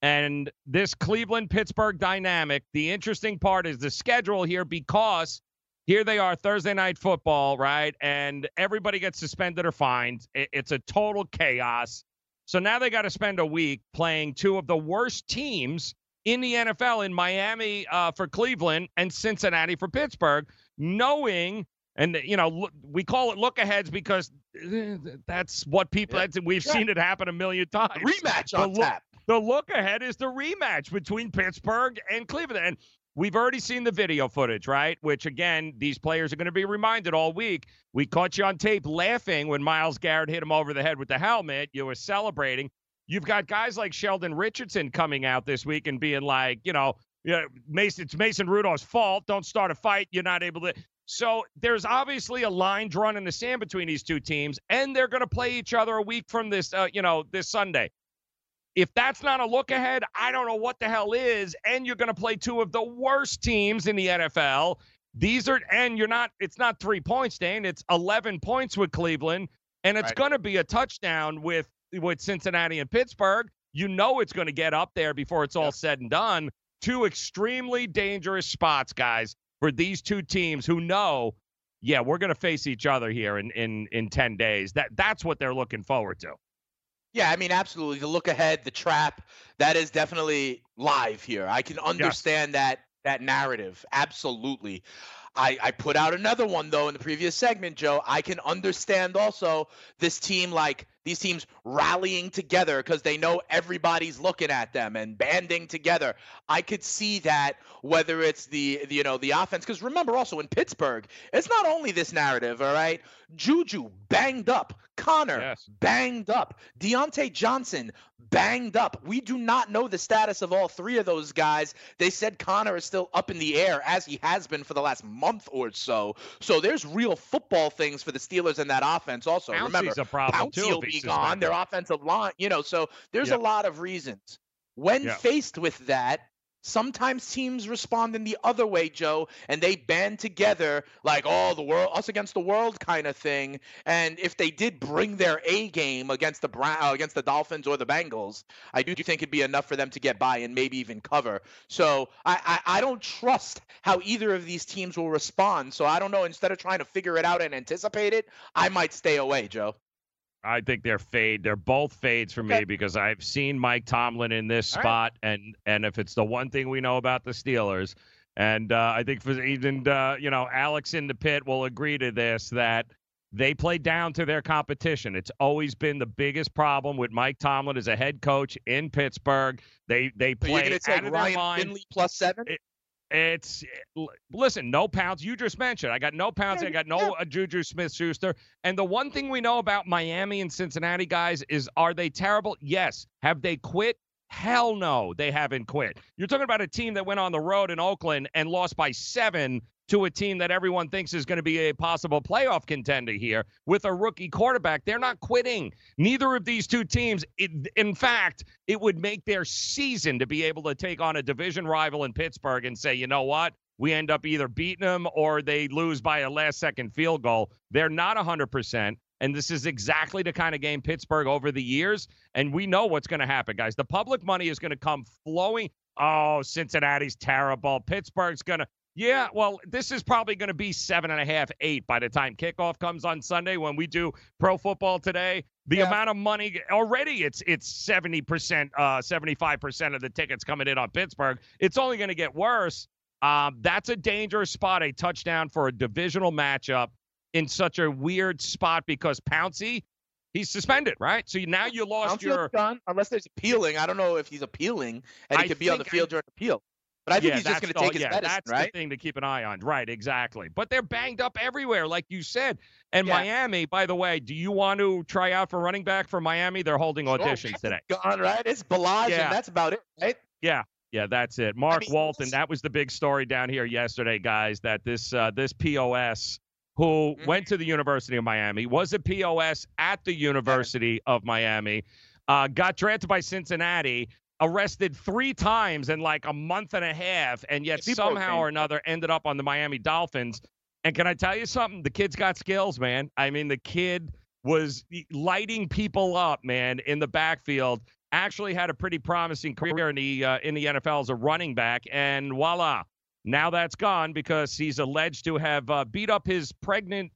[0.02, 5.42] And this Cleveland Pittsburgh dynamic, the interesting part is the schedule here because
[5.86, 7.94] here they are Thursday night football, right?
[8.00, 10.26] And everybody gets suspended or fined.
[10.34, 12.04] It's a total chaos.
[12.46, 15.94] So now they got to spend a week playing two of the worst teams
[16.26, 20.46] in the NFL in Miami uh, for Cleveland and Cincinnati for Pittsburgh,
[20.76, 21.66] knowing
[21.98, 24.30] And you know, look, we call it look aheads because
[24.62, 26.18] eh, that's what people.
[26.18, 26.26] Yeah.
[26.26, 26.72] That's, we've Yeah.
[26.72, 28.02] seen it happen a million times.
[28.04, 29.02] Rematch The on look- tap.
[29.26, 32.64] The look ahead is the rematch between Pittsburgh and Cleveland.
[32.64, 32.76] And
[33.16, 34.98] we've already seen the video footage, right?
[35.00, 37.66] Which, again, these players are going to be reminded all week.
[37.92, 41.08] We caught you on tape laughing when Myles Garrett hit him over the head with
[41.08, 41.70] the helmet.
[41.72, 42.70] You were celebrating.
[43.06, 46.94] You've got guys like Sheldon Richardson coming out this week and being like, you know,
[47.24, 49.24] yeah, Mason, it's Mason Rudolph's fault.
[49.26, 50.08] Don't start a fight.
[50.10, 50.74] You're not able to.
[51.06, 55.08] So there's obviously a line drawn in the sand between these two teams, and they're
[55.08, 57.90] going to play each other a week from this, uh, you know, this Sunday.
[58.74, 61.56] If that's not a look ahead, I don't know what the hell is.
[61.64, 64.76] And you're going to play two of the worst teams in the NFL.
[65.14, 67.64] These are, and you're not, it's not three points, Dane.
[67.64, 69.48] It's 11 points with Cleveland.
[69.82, 70.16] And it's Right.
[70.16, 73.48] going to be a touchdown with, with Cincinnati and Pittsburgh.
[73.72, 76.50] You know it's going to get up there before it's all said and done.
[76.80, 81.34] Two extremely dangerous spots, guys, for these two teams who know,
[81.82, 84.72] yeah, we're going to face each other here in, in, in 10 days.
[84.72, 86.34] That That's what they're looking forward to.
[87.12, 87.98] Yeah, I mean, absolutely.
[87.98, 89.22] The look ahead, the trap,
[89.58, 91.46] that is definitely live here.
[91.48, 93.84] I can understand that that narrative.
[93.92, 94.82] Absolutely.
[95.34, 98.02] I, I put out another one though in the previous segment, Joe.
[98.06, 99.68] I can understand also
[99.98, 105.16] this team like these teams rallying together because they know everybody's looking at them and
[105.16, 106.16] banding together.
[106.48, 110.40] I could see that whether it's the, the you know the offense because remember also
[110.40, 113.00] in Pittsburgh, it's not only this narrative, all right.
[113.34, 115.68] Juju banged up, Connor Yes.
[115.80, 119.04] banged up, Diontae Johnson banged up.
[119.04, 121.74] We do not know the status of all three of those guys.
[121.98, 124.80] They said Connor is still up in the air as he has been for the
[124.80, 126.16] last month or so.
[126.40, 129.26] So there's real football things for the Steelers in that offense.
[129.26, 131.40] Also, Pouncey's remember a problem, too, Pouncey will be gone.
[131.40, 132.62] Their offensive line, you know.
[132.62, 133.38] So there's Yep.
[133.38, 134.38] a lot of reasons.
[134.74, 135.20] When Yep.
[135.20, 136.20] faced with that,
[136.66, 141.62] sometimes teams respond in the other way, Joe, and they band together like, oh, the
[141.62, 143.60] world, us against the world kind of thing.
[143.86, 147.66] And if they did bring their A game against the Brown, uh, against the Dolphins
[147.66, 148.42] or the Bengals,
[148.74, 151.42] I do think it'd be enough for them to get by and maybe even cover.
[151.68, 155.72] So I, I, I don't trust how either of these teams will respond.
[155.72, 156.24] So I don't know.
[156.24, 159.76] Instead of trying to figure it out and anticipate it, I might stay away, Joe.
[160.44, 161.42] I think they're fade.
[161.42, 164.84] They're both fades for me because I've seen Mike Tomlin in this All right.
[164.84, 167.94] spot, and and if it's the one thing we know about the Steelers,
[168.36, 171.98] and uh, I think for even uh, you know Alex in the pit will agree
[171.98, 172.86] to this that
[173.32, 175.16] they play down to their competition.
[175.16, 179.60] It's always been the biggest problem with Mike Tomlin as a head coach in Pittsburgh.
[179.88, 181.60] They they So you're play going to take out of their Ryan line.
[181.60, 182.44] Finley plus seven?
[183.10, 183.62] It's
[184.32, 185.24] listen, no pounds.
[185.24, 186.62] You just mentioned I got no pounds.
[186.62, 188.34] I got no uh, Juju Smith Schuster.
[188.64, 192.56] And the one thing we know about Miami and Cincinnati guys is are they terrible?
[192.60, 193.06] Yes.
[193.22, 193.96] Have they quit?
[194.28, 196.00] Hell no, they haven't quit.
[196.16, 198.90] You're talking about a team that went on the road in Oakland and lost by
[198.90, 203.12] seven to a team that everyone thinks is going to be a possible playoff contender
[203.12, 204.84] here with a rookie quarterback.
[204.84, 205.72] They're not quitting.
[205.98, 210.42] Neither of these two teams, it, in fact, it would make their season to be
[210.42, 213.54] able to take on a division rival in Pittsburgh and say, you know what?
[213.78, 217.50] We end up either beating them or they lose by a last second field goal.
[217.70, 218.96] They're not 100%.
[219.20, 222.08] And this is exactly the kind of game Pittsburgh over the years.
[222.34, 223.74] And we know what's going to happen, guys.
[223.74, 225.70] The public money is going to come flowing.
[225.98, 227.80] Oh, Cincinnati's terrible.
[227.80, 228.66] Pittsburgh's going to.
[228.98, 232.08] Yeah, well, this is probably going to be seven and a half, eight by the
[232.08, 235.44] time kickoff comes on Sunday when we do pro football today.
[235.66, 235.88] The Yeah.
[235.88, 240.44] amount of money already it's it's seventy percent, uh, seventy five percent of the tickets
[240.44, 241.38] coming in on Pittsburgh.
[241.60, 242.88] It's only going to get worse.
[243.20, 246.88] Um, that's a dangerous spot, a touchdown for a divisional matchup
[247.34, 249.82] in such a weird spot because Pouncey,
[250.32, 251.28] he's suspended, right?
[251.28, 252.48] So now you lost your.
[252.48, 253.76] done, unless there's appealing.
[253.76, 256.22] I don't know if he's appealing and he I could be on the field during
[256.28, 256.62] appeal.
[257.06, 258.72] But I think yeah, he's just going to take his yeah, medicine, that's right?
[258.72, 259.60] the thing to keep an eye on.
[259.60, 260.48] Right, exactly.
[260.48, 262.58] But they're banged up everywhere, like you said.
[262.92, 263.14] And Yeah.
[263.14, 266.62] Miami, by the way, do you want to try out for running back for Miami?
[266.62, 267.78] They're holding auditions today.
[267.88, 268.42] Gone, right?
[268.44, 269.26] It's Ballage, Yeah.
[269.26, 270.16] and that's about it, right?
[270.42, 271.54] Yeah, yeah, that's it.
[271.54, 274.58] Mark mean, Walton, that was the big story down here yesterday, guys.
[274.60, 276.40] That this uh, this POS
[276.76, 277.26] who Mhm.
[277.26, 281.84] went to the University of Miami was a POS at the University of Miami,
[282.26, 284.08] uh, got drafted by Cincinnati.
[284.40, 288.48] Arrested three times in like a month and a half, and yet people somehow or
[288.48, 290.40] another ended up on the Miami Dolphins.
[290.84, 291.82] And can I tell you something?
[291.82, 293.10] The kid's got skills, man.
[293.16, 294.12] I mean, the kid
[294.44, 297.80] was lighting people up, man, in the backfield.
[298.12, 301.54] Actually, had a pretty promising career in the uh, in the NFL as a running
[301.54, 302.84] back, and voila,
[303.24, 307.10] now that's gone because he's alleged to have uh, beat up his pregnant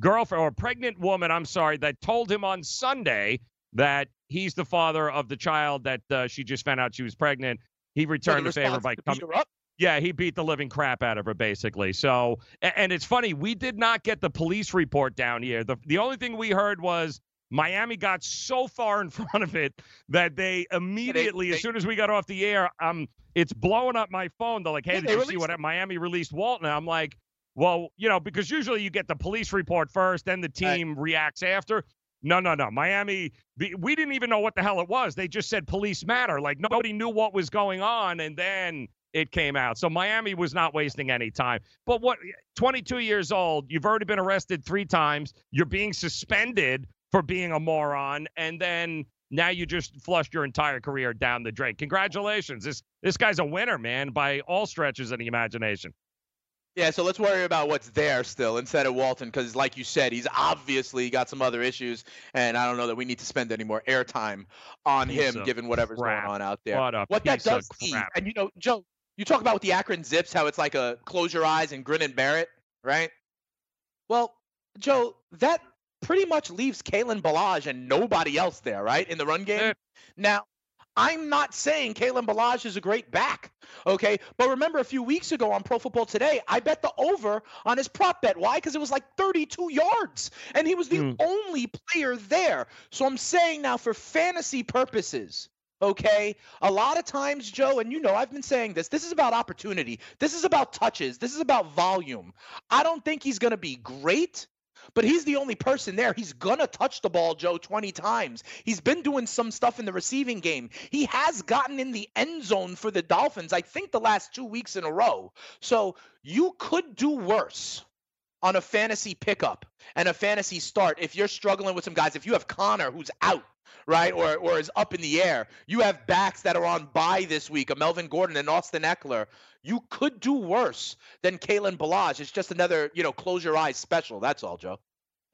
[0.00, 1.30] girlfriend or pregnant woman.
[1.30, 3.38] I'm sorry, that told him on Sunday
[3.74, 7.14] that he's the father of the child that uh, she just found out she was
[7.14, 7.60] pregnant.
[7.94, 9.22] He returned the favor by coming.
[9.34, 9.48] up?
[9.78, 11.92] Yeah, he beat the living crap out of her, basically.
[11.92, 15.64] So, and it's funny, we did not get the police report down here.
[15.64, 17.20] The the only thing we heard was
[17.50, 19.74] Miami got so far in front of it
[20.08, 23.96] that they immediately, they, as soon as we got off the air, um, it's blowing
[23.96, 24.62] up my phone.
[24.62, 27.16] They're like, "Hey, Yeah, did you see what Miami released Walton?" And I'm like,
[27.56, 30.76] "Well, you know, because usually you get the police report first, then the Right.
[30.76, 31.84] team reacts after."
[32.24, 32.70] No, no, no.
[32.70, 33.32] Miami,
[33.78, 35.14] we didn't even know what the hell it was.
[35.14, 36.40] They just said police matter.
[36.40, 39.76] Like nobody knew what was going on, and then it came out.
[39.78, 41.60] So Miami was not wasting any time.
[41.84, 42.18] But what?
[42.56, 43.66] 22 years old.
[43.68, 45.34] You've already been arrested three times.
[45.50, 50.80] You're being suspended for being a moron, and then now you just flushed your entire
[50.80, 51.74] career down the drain.
[51.76, 52.64] Congratulations.
[52.64, 55.92] This this guy's a winner, man, by all stretches of the imagination.
[56.76, 60.12] Yeah, so let's worry about what's there still instead of Walton, because like you said,
[60.12, 62.04] he's obviously got some other issues,
[62.34, 64.46] and I don't know that we need to spend any more airtime
[64.84, 66.24] on Piece him, given whatever's crap.
[66.24, 66.80] going on out there.
[66.80, 68.84] What what that does leave, and you know, Joe,
[69.16, 71.84] you talk about with the Akron Zips, how it's like a close your eyes and
[71.84, 72.48] grin and bear it,
[72.82, 73.10] right?
[74.08, 74.34] Well,
[74.78, 75.60] Joe, that
[76.02, 79.60] pretty much leaves Kalen Ballage and nobody else there, right, in the run game.
[79.60, 79.72] Eh.
[80.16, 80.42] Now,
[80.96, 83.52] I'm not saying Kalen Ballage is a great back,
[83.86, 84.18] okay?
[84.36, 87.78] But remember a few weeks ago on Pro Football Today, I bet the over on
[87.78, 88.36] his prop bet.
[88.36, 88.56] Why?
[88.56, 91.10] Because it was like 32 yards, and he was the Hmm.
[91.18, 92.66] only player there.
[92.90, 95.48] So I'm saying now, for fantasy purposes,
[95.82, 98.88] okay, a lot of times, Joe, and you know, I've been saying this.
[98.88, 100.00] This is about opportunity.
[100.18, 101.18] This is about touches.
[101.18, 102.32] This is about volume.
[102.70, 104.46] I don't think he's going to be great.
[104.92, 106.12] But he's the only person there.
[106.12, 108.44] He's gonna touch the ball, Joe, 20 times.
[108.64, 110.70] He's been doing some stuff in the receiving game.
[110.90, 114.44] He has gotten in the end zone for the Dolphins, I think the last two
[114.44, 115.32] weeks in a row.
[115.60, 117.84] So you could do worse
[118.44, 119.64] on a fantasy pickup
[119.96, 122.14] and a fantasy start if you're struggling with some guys.
[122.14, 123.42] If you have Connor who's out,
[123.86, 127.24] right, or or is up in the air, you have backs that are on bye
[127.26, 129.26] this week, a Melvin Gordon and Austin Ekeler.
[129.62, 132.20] You could do worse than Kalen Ballage.
[132.20, 134.20] It's just another, you know, close your eyes special.
[134.20, 134.78] That's all, Joe.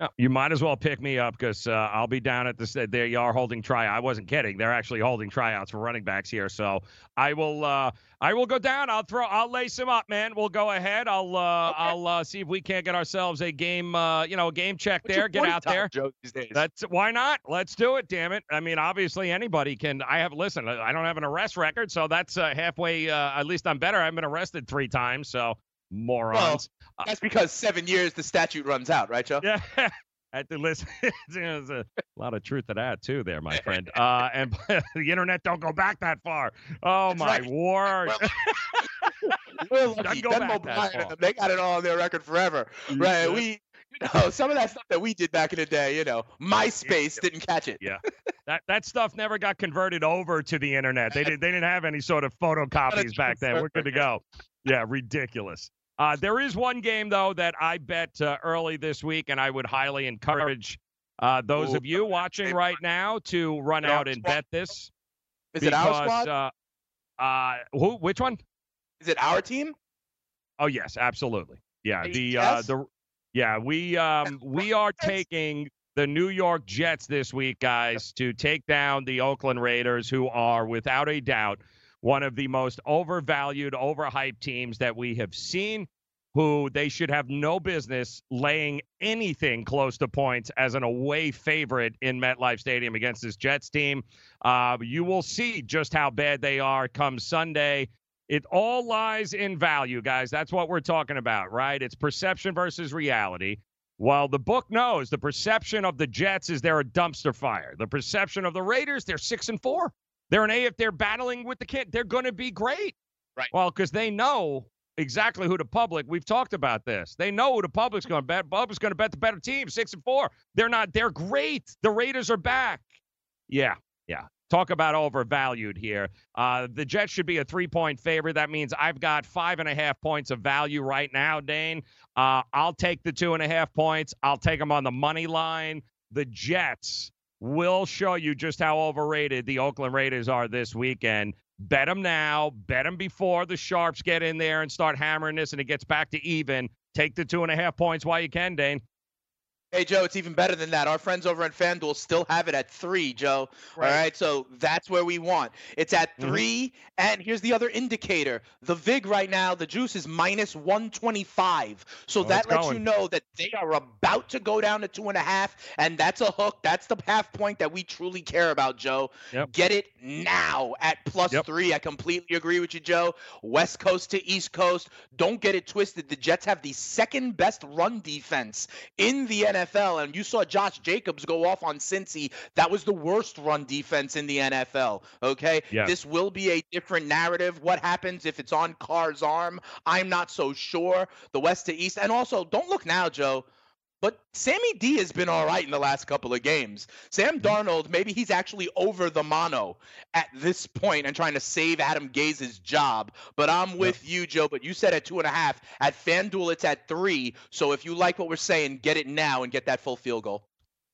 [0.03, 2.87] Oh, You might as well pick me up because uh, I'll be down at the.
[2.91, 3.85] There you are holding try.
[3.85, 4.57] I wasn't kidding.
[4.57, 6.49] They're actually holding tryouts for running backs here.
[6.49, 6.81] So
[7.19, 7.65] I will.
[7.65, 7.91] Uh,
[8.23, 8.89] I will go down.
[8.89, 9.27] I'll throw.
[9.27, 10.33] I'll lace him up, man.
[10.35, 11.07] We'll go ahead.
[11.07, 11.37] I'll.
[11.37, 13.95] Uh, I'll uh, see if we can't get ourselves a game.
[13.95, 15.29] Uh, you know, a game check What's there.
[15.29, 15.89] Get out there.
[15.89, 16.51] Joe, these days?
[16.55, 17.41] That's why not?
[17.47, 18.09] Let's do it.
[18.09, 18.43] Damn it.
[18.51, 20.01] I mean, obviously anybody can.
[20.03, 20.33] I have.
[20.33, 23.11] Listen, I don't have an arrest record, so that's uh, halfway.
[23.11, 23.99] Uh, at least I'm better.
[23.99, 25.29] I've been arrested three times.
[25.29, 25.59] So
[25.91, 26.69] morons.
[27.07, 29.41] That's because seven years the statute runs out, right, Joe?
[29.43, 29.61] Yeah.
[30.33, 30.87] I had to listen.
[31.29, 31.85] There's a
[32.17, 33.91] lot of truth to that too, there, my friend.
[33.97, 36.53] Uh, and the internet don't go back that far.
[36.83, 37.51] Oh That's my right.
[37.51, 38.11] word!
[39.71, 40.21] We're Doesn't lucky.
[40.23, 41.17] go Denmo back that far.
[41.17, 43.25] they got it all on their record forever, right?
[43.25, 43.35] Yeah.
[43.35, 43.61] We,
[44.01, 46.25] you know, some of that stuff that we did back in the day, you know,
[46.41, 47.79] MySpace didn't catch it.
[47.81, 47.99] Yeah,
[48.47, 51.13] that that stuff never got converted over to the internet.
[51.13, 51.41] They did.
[51.41, 53.61] They didn't have any sort of photocopies back then.
[53.61, 54.23] We're good to go.
[54.65, 55.71] Yeah, ridiculous.
[56.01, 59.51] Uh, there is one game though that I bet uh, early this week, and I
[59.51, 60.79] would highly encourage
[61.19, 64.23] uh, those Ooh, of you watching right now to run Is it our out and
[64.23, 64.91] bet this.
[65.53, 66.29] Is it our because, squad?
[66.29, 67.97] Uh, uh, who?
[67.99, 68.39] Which one?
[69.03, 69.75] Is it our team?
[70.59, 71.59] Oh yes, absolutely.
[71.85, 72.87] Yeah, the uh the
[73.35, 78.65] yeah, we um we are taking the New York Jets this week, guys, to take
[78.65, 81.61] down the Oakland Raiders, who are without a doubt
[82.01, 85.87] one of the most overvalued, overhyped teams that we have seen.
[86.35, 91.97] Who they should have no business laying anything close to points as an away favorite
[92.03, 94.05] in MetLife Stadium against this Jets team.
[94.45, 97.89] Uh, you will see just how bad they are come Sunday.
[98.29, 100.31] It all lies in value, guys.
[100.31, 101.83] That's what we're talking about, right?
[101.83, 103.57] It's perception versus reality.
[103.97, 107.75] While the book knows the perception of the Jets is they're a dumpster fire.
[107.77, 109.93] The perception of the Raiders, they're six and four.
[110.31, 111.91] They're an A if they're battling with the kid.
[111.91, 112.95] They're going to be great.
[113.37, 113.49] Right.
[113.53, 114.67] Well, because they know
[114.97, 116.07] exactly who the public.
[116.09, 117.15] We've talked about this.
[117.19, 118.49] They know who the public's going to bet.
[118.51, 120.31] Public's going to bet the better team, six and four.
[120.55, 120.93] They're not.
[120.93, 121.65] They're great.
[121.83, 122.81] The Raiders are back.
[123.49, 123.75] Yeah,
[124.07, 124.23] yeah.
[124.51, 126.09] Talk about overvalued here.
[126.35, 128.35] Uh, the Jets should be a three point favorite.
[128.35, 131.83] That means I've got five and a half points of value right now, Dane.
[132.17, 134.13] Uh, I'll take the two and a half points.
[134.23, 135.83] I'll take them on the money line.
[136.13, 141.35] The Jets will show you just how overrated the Oakland Raiders are this weekend.
[141.59, 142.51] Bet them now.
[142.67, 145.85] Bet them before the Sharps get in there and start hammering this and it gets
[145.85, 146.69] back to even.
[146.95, 148.81] Take the two and a half points while you can, Dane.
[149.73, 150.89] Hey Joe, it's even better than that.
[150.89, 153.49] Our friends over at FanDuel still have it at three, Joe.
[153.77, 155.53] All right, so that's where we want.
[155.77, 156.29] It's at Mm-hmm.
[156.31, 160.91] 3 and here's the other indicator: the vig right now, the juice is minus one
[160.91, 161.85] twenty-five.
[162.07, 162.79] So Oh, that lets going.
[162.79, 165.97] you know that they are about to go down to two and a half, and
[165.97, 166.59] that's a hook.
[166.63, 169.11] That's the half point that we truly care about, Joe.
[169.33, 169.53] Yep.
[169.53, 171.47] Get it now at plus Yep.
[171.47, 171.73] three.
[171.73, 173.15] I completely agree with you, Joe.
[173.41, 174.89] West Coast to East Coast.
[175.17, 176.09] Don't get it twisted.
[176.09, 178.67] The Jets have the second best run defense
[178.99, 179.60] in the NFL,
[180.03, 182.31] and you saw Josh Jacobs go off on Cincy.
[182.55, 185.03] That was the worst run defense in the NFL.
[185.23, 185.89] Okay, Yes.
[185.89, 187.63] this will be a different narrative.
[187.63, 189.61] What happens if it's on Carr's arm?
[189.87, 191.09] I'm not so sure.
[191.33, 193.45] The West to East, and also don't look now, Joe.
[194.01, 196.87] But Sammy D has been all right in the last couple of games.
[197.11, 199.77] Sam Darnold, maybe he's actually over the mono
[200.15, 203.13] at this point and trying to save Adam Gase's job.
[203.37, 204.49] But I'm with you, Joe.
[204.49, 205.61] But you said at two and a half.
[205.81, 207.35] At FanDuel, it's at three.
[207.51, 210.25] So if you like what we're saying, get it now and get that full field
[210.25, 210.45] goal.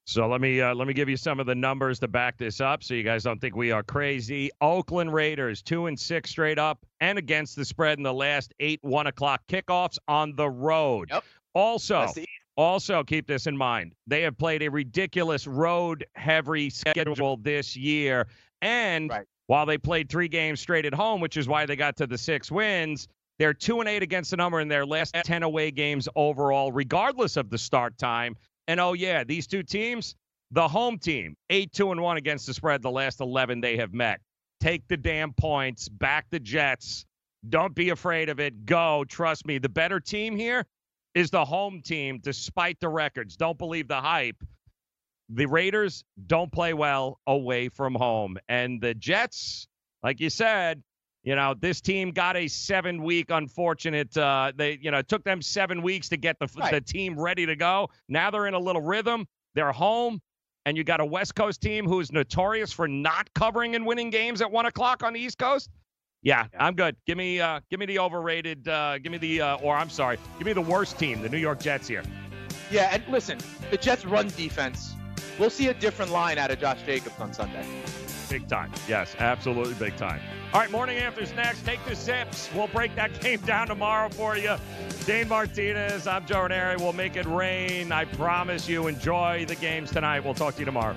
[0.09, 2.61] So let me uh, let me give you some of the numbers to back this
[2.61, 4.51] up, so you guys don't think we are crazy.
[4.61, 8.79] Oakland Raiders two and six straight up and against the spread in the last eight
[8.83, 11.09] one o'clock kickoffs on the road.
[11.11, 11.25] Yep.
[11.55, 12.07] Also,
[12.57, 18.27] also keep this in mind: they have played a ridiculous road heavy schedule this year,
[18.63, 19.27] and Right.
[19.47, 22.19] while they played three games straight at home, which is why they got to the
[22.19, 23.09] six wins.
[23.39, 27.37] They're two and eight against the number in their last ten away games overall, regardless
[27.37, 28.35] of the start time.
[28.67, 30.17] And oh yeah, these two teams,
[30.51, 33.93] the home team, eight two and one against the spread the last eleven they have
[33.93, 34.21] met.
[34.61, 37.05] Take the damn points, back the Jets.
[37.51, 38.65] Don't be afraid of it.
[38.65, 39.59] Go, trust me.
[39.59, 40.65] The better team here
[41.17, 43.37] is the home team, despite the records.
[43.37, 44.37] Don't believe the hype.
[45.31, 49.67] The Raiders don't play well away from home, and the Jets,
[50.03, 50.83] like you said,
[51.25, 54.14] you know, this team got a seven week unfortunate.
[54.17, 56.71] Uh, they, you know, it took them seven weeks to get the Right.
[56.71, 57.89] the team ready to go.
[58.09, 59.27] Now they're in a little rhythm.
[59.55, 60.21] They're home,
[60.67, 64.43] and you got a West Coast team who's notorious for not covering and winning games
[64.43, 65.71] at one o'clock on the East Coast.
[66.27, 66.97] Yeah, I'm good.
[67.07, 68.66] Give me, uh, give me the overrated.
[68.66, 71.39] Uh, give me the, uh, or I'm sorry, give me the worst team, the New
[71.39, 72.03] York Jets here.
[72.68, 73.39] Yeah, and listen,
[73.70, 74.97] the Jets' run defense.
[75.39, 77.64] We'll see a different line out of Josh Jacobs on Sunday.
[78.29, 78.72] Big time.
[78.89, 80.20] Yes, absolutely big time.
[80.53, 81.64] All right, morning after's next.
[81.64, 82.51] Take the Zips.
[82.53, 84.57] We'll break that game down tomorrow for you.
[85.05, 86.74] Dane Martinez, I'm Joe Ranieri.
[86.77, 87.93] We'll make it rain.
[87.93, 88.89] I promise you.
[88.89, 90.24] Enjoy the games tonight.
[90.24, 90.97] We'll talk to you tomorrow.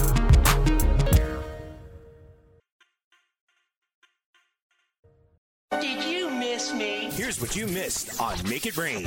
[7.51, 9.05] What you missed on Make It Rain.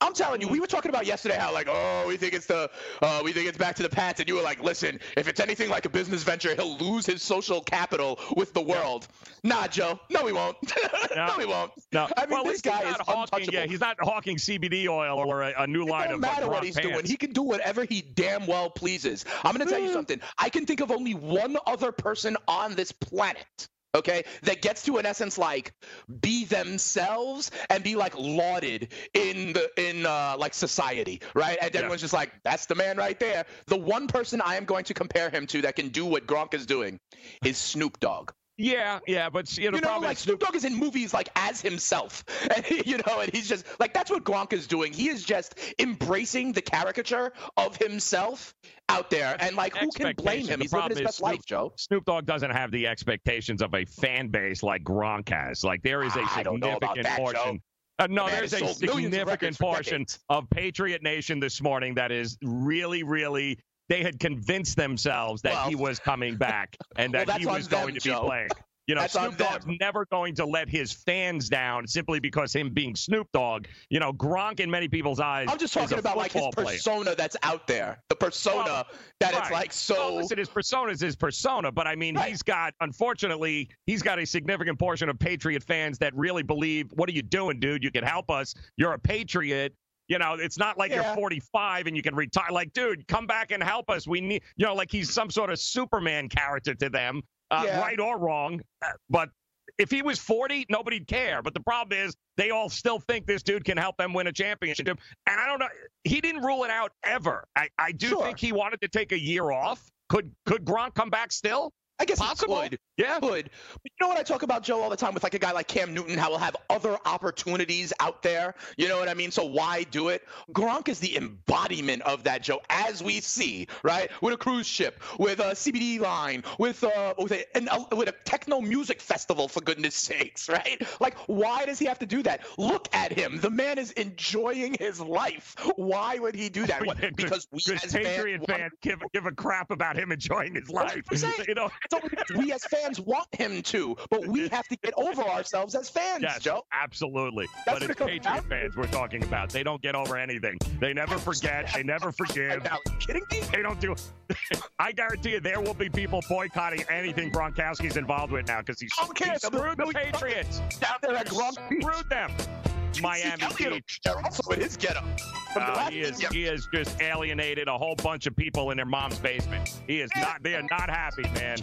[0.00, 2.70] I'm telling you, we were talking about yesterday how like, oh, we think it's the,
[3.02, 5.40] uh, we think it's back to the Pats, and you were like, listen, if it's
[5.40, 9.08] anything like a business venture, he'll lose his social capital with the world.
[9.42, 10.56] Nah, Joe, no, he won't.
[11.16, 11.72] no, he won't.
[11.90, 13.54] No, I mean, well, this guy is not hawking, untouchable.
[13.54, 16.50] yeah, he's not hawking CBD oil or a, a new It line don't matter uh,
[16.50, 17.04] what Gronk he's doing.
[17.04, 19.24] He can do whatever he damn well pleases.
[19.42, 20.20] I'm going to tell you something.
[20.38, 23.68] I can think of only one other person on this planet.
[23.94, 25.72] Okay, that gets to in essence like
[26.20, 31.56] be themselves and be like lauded in the in uh, like society, right?
[31.60, 33.46] And everyone's just like, that's the man right there.
[33.66, 36.52] The one person I am going to compare him to that can do what Gronk
[36.52, 37.00] is doing
[37.42, 38.32] is Snoop Dogg.
[38.58, 41.28] Yeah, yeah, but you know, You know, like is Snoop Dogg is in movies like
[41.36, 42.24] as himself,
[42.56, 44.92] and you know, and he's just like that's what Gronk is doing.
[44.92, 48.54] He is just embracing the caricature of himself
[48.88, 50.58] out there, and like who can blame him?
[50.58, 51.72] The He's living his is best life, Snoop- Joe.
[51.76, 55.62] Snoop Dogg doesn't have the expectations of a fan base like Gronk has.
[55.62, 57.54] Like there is a I don't know about significant that, portion.
[57.54, 57.58] Joe.
[58.00, 63.02] Uh, no, The there's a significant portion of Patriot Nation this morning that is really,
[63.02, 63.58] really.
[63.88, 67.68] They had convinced themselves that Well- he was coming back and that that's he was
[67.68, 68.22] them, going to Joe.
[68.22, 68.48] be playing.
[68.86, 72.70] You know, That's Snoop Dogg's never going to let his fans down simply because him
[72.72, 73.66] being Snoop Dogg.
[73.90, 75.46] You know, Gronk in many people's eyes.
[75.50, 76.76] I'm just talking about like his football player.
[76.78, 78.86] persona that's out there, the persona Well,
[79.20, 79.52] that it's Right.
[79.52, 79.94] like so.
[79.94, 82.30] Well, listen, his persona is his persona, but I mean, Right.
[82.30, 87.10] he's got, unfortunately, he's got a significant portion of Patriot fans that really believe, what
[87.10, 87.84] are you doing, dude?
[87.84, 88.54] You can help us.
[88.78, 89.74] You're a Patriot.
[90.08, 91.04] You know, it's not like Yeah.
[91.06, 92.50] you're 45 and you can retire.
[92.50, 94.06] Like, dude, come back and help us.
[94.06, 97.80] We need, you know, like he's some sort of Superman character to them, uh, Yeah.
[97.80, 98.60] right or wrong.
[99.10, 99.30] But
[99.76, 101.40] If he was 40, nobody'd care.
[101.40, 104.32] But the problem is they all still think this dude can help them win a
[104.32, 104.88] championship.
[104.88, 104.98] And
[105.40, 105.68] I don't know.
[106.02, 107.46] He didn't rule it out ever.
[107.54, 108.24] I, I do Sure.
[108.24, 109.88] think he wanted to take a year off.
[110.08, 111.72] Could could Gronk come back still?
[112.00, 112.60] I guess Possible.
[112.62, 112.78] he could.
[112.96, 113.18] Yeah.
[113.20, 113.50] Could.
[113.72, 115.52] But you know what I talk about, Joe, all the time with like a guy
[115.52, 118.54] like Cam Newton, how he'll have other opportunities out there.
[118.76, 119.30] You know what I mean?
[119.30, 120.26] So why do it?
[120.52, 124.10] Gronk is the embodiment of that, Joe, as we see, right?
[124.22, 128.08] With a cruise ship, with a CBD line, with uh, with a an, uh, with
[128.08, 130.80] a techno music festival, for goodness sakes, right?
[131.00, 132.42] Like, why does he have to do that?
[132.58, 133.38] Look at him.
[133.40, 135.54] The man is enjoying his life.
[135.76, 136.84] Why would he do that?
[136.86, 140.54] What, Yeah, 'cause- we as Patriot fans, fans give give a crap about him enjoying
[140.54, 141.02] his life.
[141.48, 141.70] You know.
[141.90, 142.00] So
[142.36, 146.22] we as fans want him to, but we have to get over ourselves as fans,
[146.22, 146.64] Yes, Joe.
[146.72, 147.46] absolutely.
[147.66, 148.48] That's but what it's it Patriot to.
[148.48, 149.50] fans we're talking about.
[149.50, 150.58] They don't get over anything.
[150.80, 151.70] They never forget.
[151.74, 152.66] They never forgive.
[152.66, 153.40] Are you kidding me?
[153.52, 153.94] They don't do.
[154.78, 158.92] I guarantee you, there will be people boycotting anything Gronkowski's involved with now because he's,
[159.14, 159.32] care.
[159.32, 160.60] he screwed the Billy Patriots.
[160.80, 161.82] Down there at Gronk Beach.
[161.82, 162.30] Screwed them.
[163.02, 164.00] Miami Beach.
[164.04, 165.04] there also with his getup.
[165.54, 169.18] Uh, he is he has just alienated a whole bunch of people in their mom's
[169.18, 169.78] basement.
[169.86, 170.42] He is not.
[170.42, 171.58] They are not happy, man.